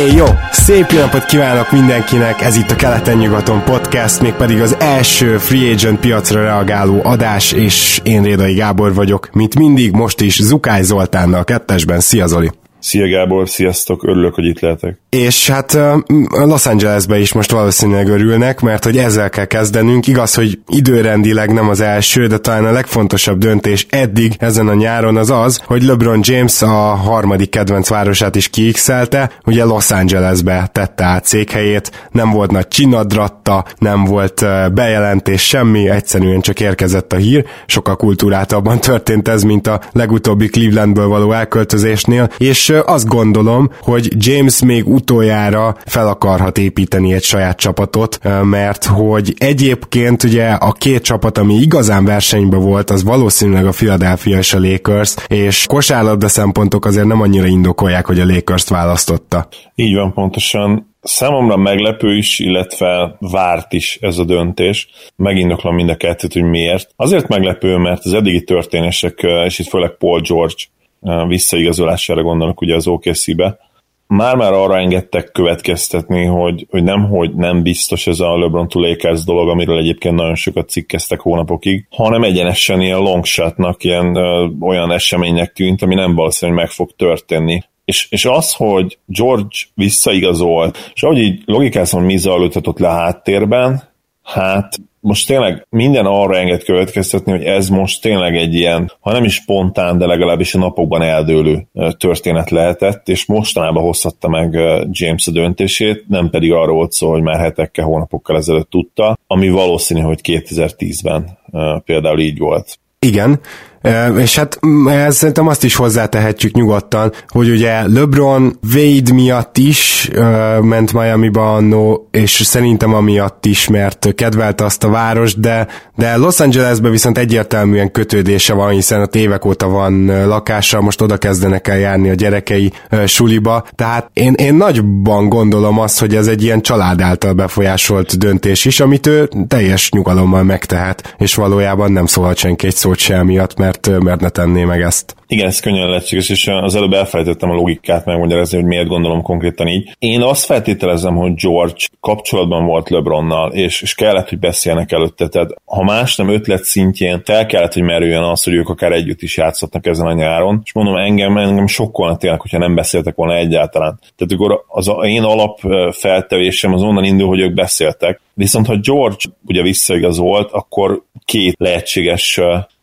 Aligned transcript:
Éj, 0.00 0.12
jó! 0.12 0.26
Szép 0.50 0.90
jó 0.90 0.98
napot 0.98 1.24
kívánok 1.24 1.72
mindenkinek, 1.72 2.40
ez 2.40 2.56
itt 2.56 2.70
a 2.70 2.76
Keleten-nyugaton 2.76 3.64
podcast, 3.64 4.20
mégpedig 4.20 4.60
az 4.60 4.76
első 4.78 5.38
Free 5.38 5.72
Agent 5.72 6.00
piacra 6.00 6.42
reagáló 6.42 7.00
adás, 7.04 7.52
és 7.52 8.00
én 8.04 8.22
Rédai 8.22 8.54
Gábor 8.54 8.94
vagyok, 8.94 9.28
mint 9.32 9.58
mindig, 9.58 9.92
most 9.92 10.20
is 10.20 10.42
Zukály 10.42 10.82
Zoltánnal 10.82 11.44
kettesben. 11.44 12.00
Szia 12.00 12.26
Zoli! 12.26 12.50
Szia 12.80 13.08
Gábor, 13.08 13.48
sziasztok, 13.48 14.02
örülök, 14.02 14.34
hogy 14.34 14.44
itt 14.44 14.60
lehetek. 14.60 14.98
És 15.08 15.48
hát 15.50 15.78
Los 16.28 16.66
Angelesbe 16.66 17.18
is 17.18 17.32
most 17.32 17.50
valószínűleg 17.50 18.08
örülnek, 18.08 18.60
mert 18.60 18.84
hogy 18.84 18.96
ezzel 18.96 19.30
kell 19.30 19.44
kezdenünk. 19.44 20.06
Igaz, 20.06 20.34
hogy 20.34 20.58
időrendileg 20.68 21.52
nem 21.52 21.68
az 21.68 21.80
első, 21.80 22.26
de 22.26 22.38
talán 22.38 22.64
a 22.64 22.70
legfontosabb 22.70 23.38
döntés 23.38 23.86
eddig 23.90 24.34
ezen 24.38 24.68
a 24.68 24.74
nyáron 24.74 25.16
az 25.16 25.30
az, 25.30 25.60
hogy 25.64 25.82
LeBron 25.82 26.20
James 26.22 26.62
a 26.62 26.94
harmadik 26.94 27.50
kedvenc 27.50 27.88
városát 27.88 28.36
is 28.36 28.48
kiixelte, 28.48 29.30
ugye 29.44 29.64
Los 29.64 29.90
Angelesbe 29.90 30.68
tette 30.72 31.04
át 31.04 31.24
székhelyét, 31.24 32.08
nem 32.10 32.30
volt 32.30 32.50
nagy 32.50 32.68
csinadratta, 32.68 33.64
nem 33.78 34.04
volt 34.04 34.44
bejelentés, 34.74 35.42
semmi, 35.46 35.88
egyszerűen 35.88 36.40
csak 36.40 36.60
érkezett 36.60 37.12
a 37.12 37.16
hír, 37.16 37.44
sokkal 37.66 37.96
kultúráltabban 37.96 38.80
történt 38.80 39.28
ez, 39.28 39.42
mint 39.42 39.66
a 39.66 39.80
legutóbbi 39.92 40.48
Clevelandből 40.48 41.08
való 41.08 41.32
elköltözésnél, 41.32 42.30
és 42.38 42.69
azt 42.78 43.06
gondolom, 43.06 43.70
hogy 43.80 44.08
James 44.16 44.62
még 44.62 44.88
utoljára 44.88 45.76
fel 45.86 46.08
akarhat 46.08 46.58
építeni 46.58 47.12
egy 47.12 47.22
saját 47.22 47.56
csapatot, 47.56 48.18
mert 48.42 48.84
hogy 48.84 49.34
egyébként 49.38 50.22
ugye 50.22 50.48
a 50.48 50.72
két 50.72 51.02
csapat, 51.02 51.38
ami 51.38 51.54
igazán 51.54 52.04
versenyben 52.04 52.60
volt, 52.60 52.90
az 52.90 53.04
valószínűleg 53.04 53.66
a 53.66 53.70
Philadelphia 53.70 54.38
és 54.38 54.52
a 54.52 54.60
Lakers, 54.60 55.14
és 55.26 55.66
kosárlabda 55.66 56.28
szempontok 56.28 56.84
azért 56.84 57.06
nem 57.06 57.20
annyira 57.20 57.46
indokolják, 57.46 58.06
hogy 58.06 58.20
a 58.20 58.26
Lakers-t 58.26 58.68
választotta. 58.68 59.48
Így 59.74 59.94
van 59.94 60.12
pontosan. 60.12 60.94
Számomra 61.02 61.56
meglepő 61.56 62.16
is, 62.16 62.38
illetve 62.38 63.16
várt 63.18 63.72
is 63.72 63.98
ez 64.00 64.18
a 64.18 64.24
döntés. 64.24 64.88
Megindoklom 65.16 65.74
mind 65.74 65.88
a 65.88 65.96
kettőt, 65.96 66.32
hogy 66.32 66.42
miért. 66.42 66.90
Azért 66.96 67.28
meglepő, 67.28 67.76
mert 67.76 68.04
az 68.04 68.12
eddigi 68.12 68.44
történések, 68.44 69.26
és 69.44 69.58
itt 69.58 69.68
főleg 69.68 69.90
Paul 69.90 70.20
George 70.20 70.54
visszaigazolására 71.26 72.22
gondolok 72.22 72.60
ugye 72.60 72.74
az 72.74 72.86
OKC-be, 72.86 73.58
már-már 74.10 74.52
arra 74.52 74.78
engedtek 74.78 75.32
következtetni, 75.32 76.24
hogy, 76.24 76.66
hogy 76.70 76.82
nem, 76.82 77.08
hogy 77.08 77.34
nem 77.34 77.62
biztos 77.62 78.06
ez 78.06 78.20
a 78.20 78.38
LeBron 78.38 78.68
to 78.68 78.80
Lakers 78.80 79.24
dolog, 79.24 79.48
amiről 79.48 79.78
egyébként 79.78 80.14
nagyon 80.14 80.34
sokat 80.34 80.68
cikkeztek 80.68 81.20
hónapokig, 81.20 81.86
hanem 81.90 82.22
egyenesen 82.22 82.80
ilyen 82.80 82.98
longshotnak, 82.98 83.84
ilyen 83.84 84.16
ö, 84.16 84.46
olyan 84.60 84.92
eseménynek 84.92 85.52
tűnt, 85.52 85.82
ami 85.82 85.94
nem 85.94 86.14
valószínű, 86.14 86.52
hogy 86.52 86.60
meg 86.60 86.70
fog 86.70 86.90
történni. 86.96 87.62
És, 87.84 88.06
és 88.10 88.24
az, 88.24 88.52
hogy 88.52 88.98
George 89.06 89.56
visszaigazolt, 89.74 90.90
és 90.94 91.02
ahogy 91.02 91.18
így 91.18 91.42
logikázom, 91.44 92.04
mi 92.04 92.16
zajlódhatott 92.16 92.78
le 92.78 92.88
a 92.88 92.98
háttérben, 92.98 93.82
hát 94.22 94.76
most 95.00 95.26
tényleg 95.26 95.66
minden 95.70 96.06
arra 96.06 96.36
enged 96.36 96.64
következtetni, 96.64 97.32
hogy 97.32 97.44
ez 97.44 97.68
most 97.68 98.02
tényleg 98.02 98.36
egy 98.36 98.54
ilyen, 98.54 98.92
ha 99.00 99.12
nem 99.12 99.24
is 99.24 99.34
spontán, 99.34 99.98
de 99.98 100.06
legalábbis 100.06 100.54
a 100.54 100.58
napokban 100.58 101.02
eldőlő 101.02 101.66
történet 101.98 102.50
lehetett, 102.50 103.08
és 103.08 103.26
mostanában 103.26 103.82
hozhatta 103.82 104.28
meg 104.28 104.52
James 104.90 105.26
a 105.26 105.30
döntését, 105.30 106.04
nem 106.08 106.30
pedig 106.30 106.52
arról 106.52 106.74
volt 106.74 106.92
szó, 106.92 107.10
hogy 107.10 107.22
már 107.22 107.38
hetekkel, 107.38 107.84
hónapokkal 107.84 108.36
ezelőtt 108.36 108.70
tudta, 108.70 109.18
ami 109.26 109.48
valószínű, 109.48 110.00
hogy 110.00 110.20
2010-ben 110.22 111.38
például 111.84 112.18
így 112.18 112.38
volt. 112.38 112.78
Igen, 112.98 113.40
és 114.18 114.36
hát 114.36 114.58
ehhez 114.86 115.16
szerintem 115.16 115.46
azt 115.46 115.64
is 115.64 115.74
hozzátehetjük 115.74 116.54
nyugodtan, 116.54 117.12
hogy 117.28 117.48
ugye 117.50 117.88
LeBron 117.88 118.58
Wade 118.74 119.12
miatt 119.12 119.58
is 119.58 120.10
ment 120.60 120.92
Miami-ba 120.92 121.54
annó, 121.54 122.08
és 122.10 122.30
szerintem 122.30 122.94
amiatt 122.94 123.46
is, 123.46 123.68
mert 123.68 124.14
kedvelte 124.14 124.64
azt 124.64 124.84
a 124.84 124.88
város, 124.88 125.34
de, 125.34 125.66
de 125.96 126.16
Los 126.16 126.40
Angelesben 126.40 126.90
viszont 126.90 127.18
egyértelműen 127.18 127.90
kötődése 127.90 128.54
van, 128.54 128.70
hiszen 128.70 129.00
a 129.00 129.08
évek 129.12 129.44
óta 129.44 129.68
van 129.68 130.26
lakása, 130.26 130.80
most 130.80 131.00
oda 131.00 131.16
kezdenek 131.16 131.68
el 131.68 131.78
járni 131.78 132.10
a 132.10 132.14
gyerekei 132.14 132.72
suliba, 133.06 133.64
tehát 133.74 134.10
én, 134.12 134.32
én 134.32 134.54
nagyban 134.54 135.28
gondolom 135.28 135.78
azt, 135.78 136.00
hogy 136.00 136.14
ez 136.14 136.26
egy 136.26 136.42
ilyen 136.42 136.60
család 136.60 137.00
által 137.00 137.32
befolyásolt 137.32 138.18
döntés 138.18 138.64
is, 138.64 138.80
amit 138.80 139.06
ő 139.06 139.28
teljes 139.48 139.90
nyugalommal 139.90 140.42
megtehet, 140.42 141.14
és 141.18 141.34
valójában 141.34 141.92
nem 141.92 142.06
szólhat 142.06 142.36
senki 142.36 142.66
egy 142.66 142.76
szót 142.76 142.98
sem 142.98 143.26
miatt, 143.26 143.58
mert 143.58 143.69
mert, 143.86 144.20
mert 144.20 144.32
tenné 144.32 144.64
meg 144.64 144.82
ezt. 144.82 145.14
Igen, 145.26 145.46
ez 145.46 145.60
könnyen 145.60 145.88
lehetséges, 145.88 146.28
és 146.28 146.46
az 146.46 146.74
előbb 146.74 146.92
elfelejtettem 146.92 147.50
a 147.50 147.54
logikát 147.54 148.04
megmagyarázni, 148.04 148.56
hogy 148.56 148.66
miért 148.66 148.88
gondolom 148.88 149.22
konkrétan 149.22 149.66
így. 149.66 149.96
Én 149.98 150.22
azt 150.22 150.44
feltételezem, 150.44 151.16
hogy 151.16 151.34
George 151.34 151.84
kapcsolatban 152.00 152.64
volt 152.64 152.90
LeBronnal, 152.90 153.52
és, 153.52 153.82
és 153.82 153.94
kellett, 153.94 154.28
hogy 154.28 154.38
beszélnek 154.38 154.92
előtte. 154.92 155.28
Tehát 155.28 155.50
ha 155.64 155.82
más 155.82 156.16
nem 156.16 156.28
ötlet 156.28 156.64
szintjén, 156.64 157.22
fel 157.24 157.46
kellett, 157.46 157.72
hogy 157.72 157.82
merüljön 157.82 158.22
az, 158.22 158.42
hogy 158.42 158.54
ők 158.54 158.68
akár 158.68 158.92
együtt 158.92 159.22
is 159.22 159.36
játszhatnak 159.36 159.86
ezen 159.86 160.06
a 160.06 160.12
nyáron. 160.12 160.60
És 160.64 160.72
mondom, 160.72 160.96
engem, 160.96 161.36
engem 161.36 161.66
sokkolna 161.66 162.16
tényleg, 162.16 162.40
hogyha 162.40 162.58
nem 162.58 162.74
beszéltek 162.74 163.14
volna 163.14 163.34
egyáltalán. 163.34 163.98
Tehát 164.16 164.32
akkor 164.32 164.64
az 164.66 164.88
a, 164.88 164.92
én 164.92 165.22
alap 165.22 165.58
feltevésem 165.90 166.74
az 166.74 166.82
onnan 166.82 167.04
indul, 167.04 167.28
hogy 167.28 167.40
ők 167.40 167.54
beszéltek. 167.54 168.20
Viszont 168.34 168.66
ha 168.66 168.76
George 168.76 169.24
ugye 169.46 169.62
visszaigazolt, 169.62 170.50
akkor 170.52 171.02
két 171.24 171.54
lehetséges 171.58 172.40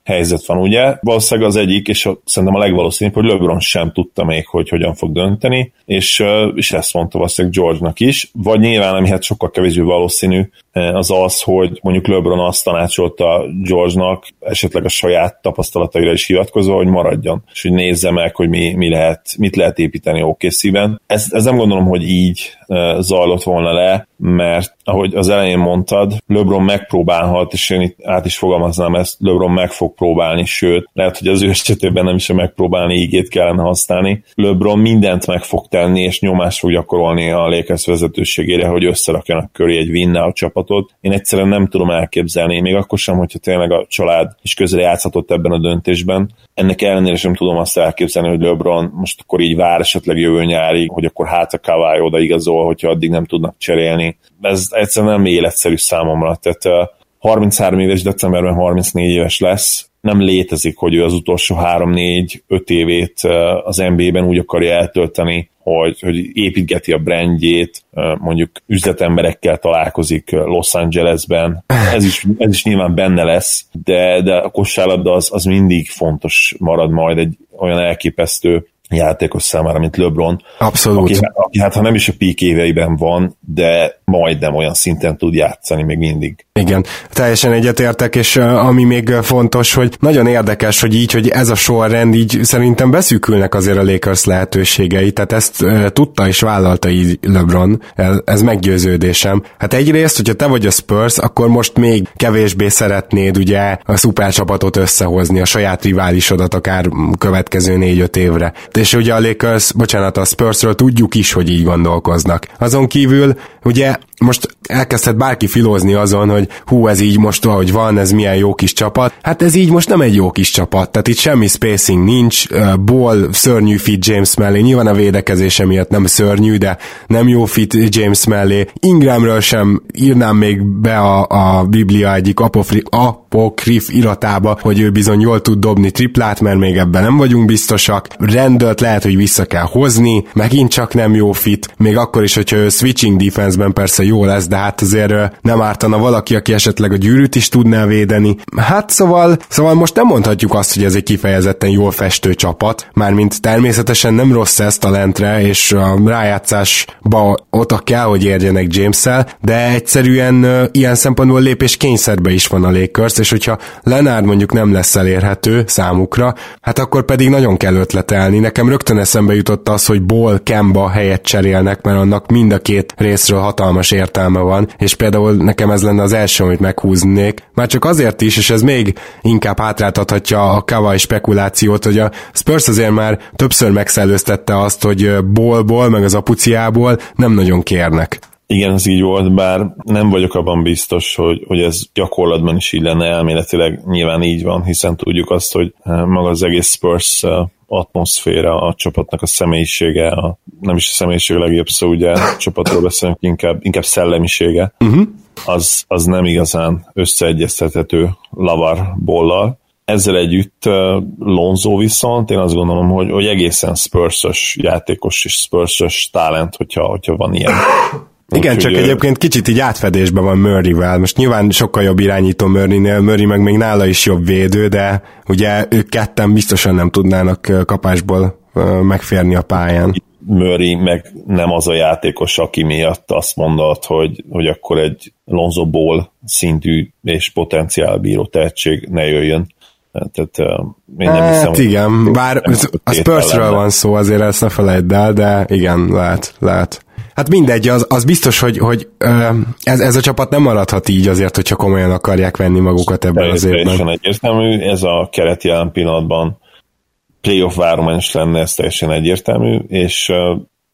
helyzet 0.07 0.45
van, 0.45 0.57
ugye? 0.57 0.95
Valószínűleg 1.01 1.49
az 1.49 1.55
egyik, 1.55 1.87
és 1.87 2.09
szerintem 2.25 2.57
a 2.57 2.63
legvalószínűbb, 2.63 3.15
hogy 3.15 3.25
LeBron 3.25 3.59
sem 3.59 3.91
tudta 3.91 4.25
még, 4.25 4.47
hogy 4.47 4.69
hogyan 4.69 4.95
fog 4.95 5.11
dönteni, 5.11 5.71
és, 5.85 6.23
és 6.55 6.71
ezt 6.71 6.93
mondta 6.93 7.17
valószínűleg 7.17 7.57
George-nak 7.57 7.99
is, 7.99 8.29
vagy 8.33 8.59
nyilván, 8.59 8.95
ami 8.95 9.09
hát 9.09 9.23
sokkal 9.23 9.49
kevésbé 9.49 9.81
valószínű, 9.81 10.49
az 10.93 11.11
az, 11.11 11.41
hogy 11.41 11.79
mondjuk 11.83 12.07
LeBron 12.07 12.39
azt 12.39 12.63
tanácsolta 12.63 13.45
George-nak, 13.63 14.27
esetleg 14.39 14.85
a 14.85 14.89
saját 14.89 15.41
tapasztalataira 15.41 16.11
is 16.11 16.25
hivatkozva, 16.25 16.75
hogy 16.75 16.87
maradjon, 16.87 17.43
és 17.53 17.61
hogy 17.61 17.71
nézze 17.71 18.11
meg, 18.11 18.35
hogy 18.35 18.49
mi, 18.49 18.73
mi 18.73 18.89
lehet, 18.89 19.21
mit 19.37 19.55
lehet 19.55 19.79
építeni 19.79 20.21
OKC-ben. 20.21 21.01
Ez, 21.07 21.27
ez 21.29 21.43
nem 21.43 21.57
gondolom, 21.57 21.85
hogy 21.85 22.09
így 22.09 22.57
zajlott 22.99 23.43
volna 23.43 23.73
le, 23.73 24.07
mert 24.17 24.75
ahogy 24.83 25.15
az 25.15 25.29
elején 25.29 25.57
mondtad, 25.57 26.13
LeBron 26.27 26.63
megpróbálhat, 26.63 27.53
és 27.53 27.69
én 27.69 27.81
itt 27.81 27.97
át 28.03 28.25
is 28.25 28.37
fogalmaznám 28.37 28.95
ezt, 28.95 29.15
LeBron 29.19 29.51
meg 29.51 29.71
fog 29.71 29.93
próbálni, 29.93 30.45
sőt, 30.45 30.89
lehet, 30.93 31.17
hogy 31.17 31.27
az 31.27 31.41
ő 31.41 31.49
esetében 31.49 32.05
nem 32.05 32.15
is 32.15 32.29
a 32.29 32.33
megpróbálni 32.33 32.95
ígét 32.95 33.29
kellene 33.29 33.61
használni. 33.61 34.23
LeBron 34.35 34.79
mindent 34.79 35.27
meg 35.27 35.43
fog 35.43 35.67
tenni, 35.67 36.01
és 36.01 36.19
nyomást 36.19 36.59
fog 36.59 36.71
gyakorolni 36.71 37.29
a 37.29 37.47
Lakers 37.47 37.85
vezetőségére, 37.85 38.67
hogy 38.67 38.85
összerakjanak 38.85 39.51
köré 39.51 39.77
egy 39.77 39.89
win 39.89 40.09
csapatot. 40.67 40.95
Én 41.01 41.11
egyszerűen 41.11 41.47
nem 41.47 41.67
tudom 41.67 41.89
elképzelni, 41.89 42.61
még 42.61 42.75
akkor 42.75 42.97
sem, 42.97 43.17
hogyha 43.17 43.39
tényleg 43.39 43.71
a 43.71 43.85
család 43.89 44.31
is 44.41 44.53
közre 44.53 44.81
játszhatott 44.81 45.31
ebben 45.31 45.51
a 45.51 45.59
döntésben. 45.59 46.29
Ennek 46.53 46.81
ellenére 46.81 47.15
sem 47.15 47.35
tudom 47.35 47.57
azt 47.57 47.77
elképzelni, 47.77 48.29
hogy 48.29 48.41
LeBron 48.41 48.91
most 48.93 49.21
akkor 49.21 49.39
így 49.39 49.55
vár 49.55 49.79
esetleg 49.79 50.17
jövő 50.17 50.43
nyárig, 50.43 50.89
hogy 50.89 51.05
akkor 51.05 51.27
hát 51.27 51.53
a 51.53 51.59
Kawhi 51.59 51.99
oda 51.99 52.19
igazol, 52.19 52.65
hogyha 52.65 52.89
addig 52.89 53.09
nem 53.09 53.25
tudnak 53.25 53.55
cserélni. 53.57 54.17
Ez 54.41 54.67
egyszerűen 54.71 55.13
nem 55.13 55.25
életszerű 55.25 55.77
számomra. 55.77 56.35
Tehát 56.35 56.89
33 57.19 57.79
éves, 57.79 58.01
decemberben 58.01 58.53
34 58.53 59.09
éves 59.09 59.39
lesz, 59.39 59.89
nem 60.01 60.21
létezik, 60.21 60.77
hogy 60.77 60.93
ő 60.95 61.03
az 61.03 61.13
utolsó 61.13 61.55
3-4-5 61.59 62.69
évét 62.69 63.19
az 63.63 63.77
NBA-ben 63.77 64.25
úgy 64.25 64.37
akarja 64.37 64.73
eltölteni, 64.73 65.49
hogy, 65.75 65.99
hogy 65.99 66.37
építgeti 66.37 66.91
a 66.91 66.97
brandjét, 66.97 67.83
mondjuk 68.17 68.51
üzletemberekkel 68.67 69.57
találkozik 69.57 70.31
Los 70.31 70.73
Angelesben. 70.73 71.63
Ez 71.93 72.03
is, 72.03 72.25
ez 72.37 72.49
is 72.49 72.63
nyilván 72.63 72.95
benne 72.95 73.23
lesz, 73.23 73.65
de, 73.83 74.21
de 74.21 74.35
a 74.35 74.49
kosárlabda 74.49 75.13
az, 75.13 75.29
az 75.31 75.43
mindig 75.43 75.89
fontos 75.89 76.55
marad 76.59 76.91
majd 76.91 77.17
egy 77.17 77.37
olyan 77.57 77.79
elképesztő 77.79 78.67
játékos 78.89 79.43
számára, 79.43 79.79
mint 79.79 79.97
LeBron. 79.97 80.41
Abszolút. 80.57 81.09
Aki, 81.09 81.19
aki 81.33 81.59
hát 81.59 81.73
ha 81.73 81.81
nem 81.81 81.95
is 81.95 82.09
a 82.09 82.13
peak 82.17 82.41
éveiben 82.41 82.95
van, 82.95 83.37
de 83.39 83.99
majdnem 84.03 84.55
olyan 84.55 84.73
szinten 84.73 85.17
tud 85.17 85.33
játszani 85.33 85.83
még 85.83 85.97
mindig. 85.97 86.45
Igen, 86.53 86.85
teljesen 87.09 87.51
egyetértek, 87.51 88.15
és 88.15 88.35
ami 88.35 88.83
még 88.83 89.09
fontos, 89.09 89.73
hogy 89.73 89.95
nagyon 89.99 90.27
érdekes, 90.27 90.81
hogy 90.81 90.95
így, 90.95 91.11
hogy 91.11 91.29
ez 91.29 91.49
a 91.49 91.55
sorrend 91.55 92.15
így 92.15 92.39
szerintem 92.41 92.91
beszűkülnek 92.91 93.55
azért 93.55 93.77
a 93.77 93.83
Lakers 93.83 94.25
lehetőségei, 94.25 95.11
tehát 95.11 95.31
ezt 95.31 95.63
e, 95.63 95.89
tudta 95.89 96.27
és 96.27 96.39
vállalta 96.39 96.89
így 96.89 97.19
LeBron, 97.21 97.81
ez 98.25 98.41
meggyőződésem. 98.41 99.43
Hát 99.57 99.73
egyrészt, 99.73 100.15
hogyha 100.15 100.33
te 100.33 100.45
vagy 100.45 100.65
a 100.65 100.71
Spurs, 100.71 101.17
akkor 101.17 101.47
most 101.47 101.77
még 101.77 102.07
kevésbé 102.15 102.67
szeretnéd 102.67 103.37
ugye 103.37 103.77
a 103.83 103.95
szupercsapatot 103.95 104.75
összehozni, 104.75 105.39
a 105.39 105.45
saját 105.45 105.83
riválisodat 105.83 106.53
akár 106.53 106.85
következő 107.17 107.77
négy-öt 107.77 108.15
évre. 108.15 108.53
És 108.77 108.93
ugye 108.93 109.13
a 109.13 109.19
Lakers, 109.19 109.71
bocsánat, 109.73 110.17
a 110.17 110.25
Spursről 110.25 110.75
tudjuk 110.75 111.15
is, 111.15 111.31
hogy 111.31 111.49
így 111.49 111.63
gondolkoznak. 111.63 112.45
Azon 112.59 112.87
kívül 112.87 113.35
ugye 113.63 113.95
most 114.19 114.57
elkezdhet 114.67 115.17
bárki 115.17 115.47
filózni 115.47 115.93
azon, 115.93 116.29
hogy 116.29 116.47
hú, 116.65 116.87
ez 116.87 116.99
így 116.99 117.19
most 117.19 117.45
ahogy 117.45 117.71
van, 117.71 117.97
ez 117.97 118.11
milyen 118.11 118.35
jó 118.35 118.53
kis 118.53 118.73
csapat. 118.73 119.13
Hát 119.21 119.41
ez 119.41 119.55
így 119.55 119.69
most 119.71 119.89
nem 119.89 120.01
egy 120.01 120.15
jó 120.15 120.31
kis 120.31 120.51
csapat, 120.51 120.91
tehát 120.91 121.07
itt 121.07 121.17
semmi 121.17 121.47
spacing 121.47 122.03
nincs, 122.03 122.47
Ball 122.85 123.27
szörnyű 123.31 123.75
fit 123.75 124.05
James 124.05 124.35
mellé, 124.35 124.59
nyilván 124.59 124.87
a 124.87 124.93
védekezése 124.93 125.65
miatt 125.65 125.89
nem 125.89 126.05
szörnyű, 126.05 126.57
de 126.57 126.77
nem 127.07 127.27
jó 127.27 127.45
fit 127.45 127.95
James 127.95 128.25
mellé. 128.25 128.67
Ingramről 128.79 129.39
sem 129.39 129.81
írnám 129.93 130.37
még 130.37 130.63
be 130.63 130.97
a, 130.97 131.27
a 131.29 131.63
Biblia 131.63 132.13
egyik 132.13 132.39
apofri, 132.39 132.83
apokrif 132.89 133.89
iratába, 133.89 134.57
hogy 134.61 134.79
ő 134.79 134.89
bizony 134.89 135.19
jól 135.19 135.41
tud 135.41 135.59
dobni 135.59 135.91
triplát, 135.91 136.41
mert 136.41 136.57
még 136.57 136.77
ebben 136.77 137.03
nem 137.03 137.17
vagyunk 137.17 137.45
biztosak. 137.45 138.07
Rendelt 138.19 138.79
lehet, 138.79 139.03
hogy 139.03 139.15
vissza 139.15 139.45
kell 139.45 139.65
hozni, 139.71 140.23
megint 140.33 140.71
csak 140.71 140.93
nem 140.93 141.15
jó 141.15 141.31
fit, 141.31 141.73
még 141.77 141.97
akkor 141.97 142.23
is, 142.23 142.35
hogyha 142.35 142.55
ő 142.55 142.69
switching 142.69 143.23
defense-ben 143.23 143.73
persze 143.73 144.05
jó 144.07 144.25
lesz, 144.25 144.47
de 144.47 144.55
hát 144.55 144.81
azért 144.81 145.13
nem 145.41 145.61
ártana 145.61 145.97
valaki, 145.97 146.35
aki 146.35 146.53
esetleg 146.53 146.91
a 146.91 146.95
gyűrűt 146.95 147.35
is 147.35 147.49
tudná 147.49 147.85
védeni. 147.85 148.35
Hát 148.57 148.89
szóval, 148.89 149.37
szóval 149.49 149.73
most 149.73 149.95
nem 149.95 150.05
mondhatjuk 150.05 150.53
azt, 150.53 150.73
hogy 150.73 150.83
ez 150.83 150.95
egy 150.95 151.03
kifejezetten 151.03 151.69
jól 151.69 151.91
festő 151.91 152.33
csapat, 152.33 152.87
mármint 152.93 153.41
természetesen 153.41 154.13
nem 154.13 154.33
rossz 154.33 154.59
ez 154.59 154.77
talentre, 154.77 155.41
és 155.41 155.71
a 155.71 155.99
rájátszásba 156.05 157.37
ott 157.49 157.83
kell, 157.83 158.05
hogy 158.05 158.23
érjenek 158.23 158.75
james 158.75 158.95
de 159.41 159.69
egyszerűen 159.73 160.69
ilyen 160.71 160.95
szempontból 160.95 161.41
lépés 161.41 161.77
kényszerbe 161.77 162.31
is 162.31 162.47
van 162.47 162.63
a 162.63 162.71
Lakers, 162.71 163.17
és 163.17 163.29
hogyha 163.29 163.57
Lenard 163.83 164.25
mondjuk 164.25 164.53
nem 164.53 164.73
lesz 164.73 164.95
elérhető 164.95 165.63
számukra, 165.67 166.33
hát 166.61 166.79
akkor 166.79 167.05
pedig 167.05 167.29
nagyon 167.29 167.57
kell 167.57 167.75
ötletelni. 167.75 168.39
Nekem 168.39 168.69
rögtön 168.69 168.97
eszembe 168.97 169.35
jutott 169.35 169.69
az, 169.69 169.85
hogy 169.85 170.01
Ball 170.01 170.39
Kemba 170.43 170.89
helyet 170.89 171.21
cserélnek, 171.21 171.81
mert 171.81 171.97
annak 171.97 172.31
mind 172.31 172.51
a 172.51 172.59
két 172.59 172.93
részről 172.97 173.39
hatalmas 173.39 173.91
értelme 173.97 174.39
van, 174.39 174.67
és 174.77 174.95
például 174.95 175.33
nekem 175.33 175.69
ez 175.69 175.83
lenne 175.83 176.01
az 176.01 176.13
első, 176.13 176.43
amit 176.43 176.59
meghúznék. 176.59 177.43
Már 177.53 177.67
csak 177.67 177.85
azért 177.85 178.21
is, 178.21 178.37
és 178.37 178.49
ez 178.49 178.61
még 178.61 178.93
inkább 179.21 179.59
hátráltathatja 179.59 180.51
a 180.51 180.61
Kawai 180.61 180.97
spekulációt, 180.97 181.83
hogy 181.83 181.99
a 181.99 182.11
Spurs 182.33 182.67
azért 182.67 182.91
már 182.91 183.19
többször 183.35 183.71
megszellőztette 183.71 184.61
azt, 184.61 184.83
hogy 184.83 185.25
Ballból, 185.33 185.89
meg 185.89 186.03
az 186.03 186.15
apuciából 186.15 186.97
nem 187.15 187.33
nagyon 187.33 187.63
kérnek. 187.63 188.19
Igen, 188.49 188.73
ez 188.73 188.85
így 188.85 189.01
volt, 189.01 189.33
bár 189.33 189.73
nem 189.83 190.09
vagyok 190.09 190.33
abban 190.33 190.63
biztos, 190.63 191.15
hogy, 191.15 191.43
hogy 191.47 191.59
ez 191.59 191.81
gyakorlatban 191.93 192.55
is 192.55 192.73
így 192.73 192.81
lenne, 192.81 193.05
elméletileg 193.05 193.81
nyilván 193.85 194.21
így 194.21 194.43
van, 194.43 194.63
hiszen 194.63 194.95
tudjuk 194.95 195.31
azt, 195.31 195.53
hogy 195.53 195.73
maga 195.83 196.29
az 196.29 196.43
egész 196.43 196.71
Spurs 196.71 197.23
atmoszféra, 197.67 198.61
a 198.61 198.73
csapatnak 198.73 199.21
a 199.21 199.25
személyisége, 199.25 200.07
a, 200.07 200.37
nem 200.61 200.75
is 200.75 200.89
a 200.89 200.93
személyiség 200.93 201.37
legjobb 201.37 201.67
szó, 201.67 201.87
ugye 201.87 202.11
a 202.11 202.37
csapatról 202.37 202.81
beszélünk, 202.81 203.17
inkább, 203.21 203.65
inkább 203.65 203.85
szellemisége, 203.85 204.73
uh-huh. 204.79 205.07
az, 205.45 205.83
az 205.87 206.05
nem 206.05 206.25
igazán 206.25 206.89
összeegyeztethető 206.93 208.09
lavar 208.29 208.93
bollal. 208.97 209.59
Ezzel 209.85 210.17
együtt 210.17 210.63
Lonzo 211.19 211.77
viszont 211.77 212.29
én 212.29 212.37
azt 212.37 212.53
gondolom, 212.53 212.89
hogy, 212.89 213.11
hogy 213.11 213.25
egészen 213.25 213.75
spurs 213.75 214.55
játékos 214.61 215.25
és 215.25 215.33
spurs 215.33 216.09
talent, 216.11 216.55
hogyha, 216.55 216.83
hogyha 216.83 217.15
van 217.15 217.33
ilyen. 217.33 217.53
Igen, 218.35 218.53
Úgy, 218.53 218.59
csak 218.59 218.71
hogy 218.71 218.81
egyébként 218.81 219.17
kicsit 219.17 219.47
így 219.47 219.59
átfedésben 219.59 220.23
van 220.23 220.37
Murray-vel. 220.37 220.97
Most 220.97 221.17
nyilván 221.17 221.49
sokkal 221.49 221.83
jobb 221.83 221.99
irányító 221.99 222.47
Murray-nél, 222.47 222.99
Murray 222.99 223.25
meg 223.25 223.41
még 223.41 223.57
nála 223.57 223.85
is 223.85 224.05
jobb 224.05 224.25
védő, 224.25 224.67
de 224.67 225.01
ugye 225.27 225.65
ők 225.69 225.89
ketten 225.89 226.33
biztosan 226.33 226.75
nem 226.75 226.89
tudnának 226.89 227.51
kapásból 227.65 228.39
megférni 228.81 229.35
a 229.35 229.41
pályán. 229.41 230.03
Murray 230.19 230.75
meg 230.75 231.13
nem 231.27 231.51
az 231.51 231.67
a 231.67 231.73
játékos, 231.73 232.37
aki 232.37 232.63
miatt 232.63 233.11
azt 233.11 233.35
mondott, 233.35 233.85
hogy, 233.85 234.23
hogy 234.29 234.47
akkor 234.47 234.77
egy 234.77 235.13
Lonzo 235.25 235.65
Ball 235.65 236.07
szintű 236.25 236.89
és 237.03 237.29
potenciálbíró 237.29 238.25
tehetség 238.25 238.87
ne 238.91 239.05
jöjjön. 239.05 239.55
Tehát 239.91 240.51
én 240.97 241.11
nem 241.11 241.21
hát 241.21 241.33
hiszem, 241.33 241.67
igen, 241.67 242.13
bár 242.13 242.41
a 242.83 242.93
Spursről 242.93 243.51
van 243.51 243.69
szó, 243.69 243.93
azért 243.93 244.21
ezt 244.21 244.41
ne 244.41 244.49
felejtsd 244.49 244.91
el, 244.91 245.13
de 245.13 245.45
igen, 245.49 245.87
lehet, 245.91 246.35
lehet. 246.39 246.85
Hát 247.17 247.29
mindegy, 247.29 247.67
az, 247.67 247.85
az 247.89 248.05
biztos, 248.05 248.39
hogy, 248.39 248.57
hogy 248.57 248.87
ez, 249.63 249.79
ez 249.79 249.95
a 249.95 250.01
csapat 250.01 250.29
nem 250.29 250.41
maradhat 250.41 250.89
így 250.89 251.07
azért, 251.07 251.35
hogyha 251.35 251.55
komolyan 251.55 251.91
akarják 251.91 252.37
venni 252.37 252.59
magukat 252.59 253.05
ebben 253.05 253.29
az 253.29 253.43
évben. 253.43 253.63
Teljesen 253.63 253.89
egyértelmű, 253.89 254.59
ez 254.59 254.83
a 254.83 255.09
keret 255.11 255.43
jelen 255.43 255.71
pillanatban 255.71 256.39
playoff 257.21 257.55
várományos 257.55 258.11
lenne, 258.11 258.39
ez 258.39 258.53
teljesen 258.53 258.91
egyértelmű, 258.91 259.57
és 259.67 260.11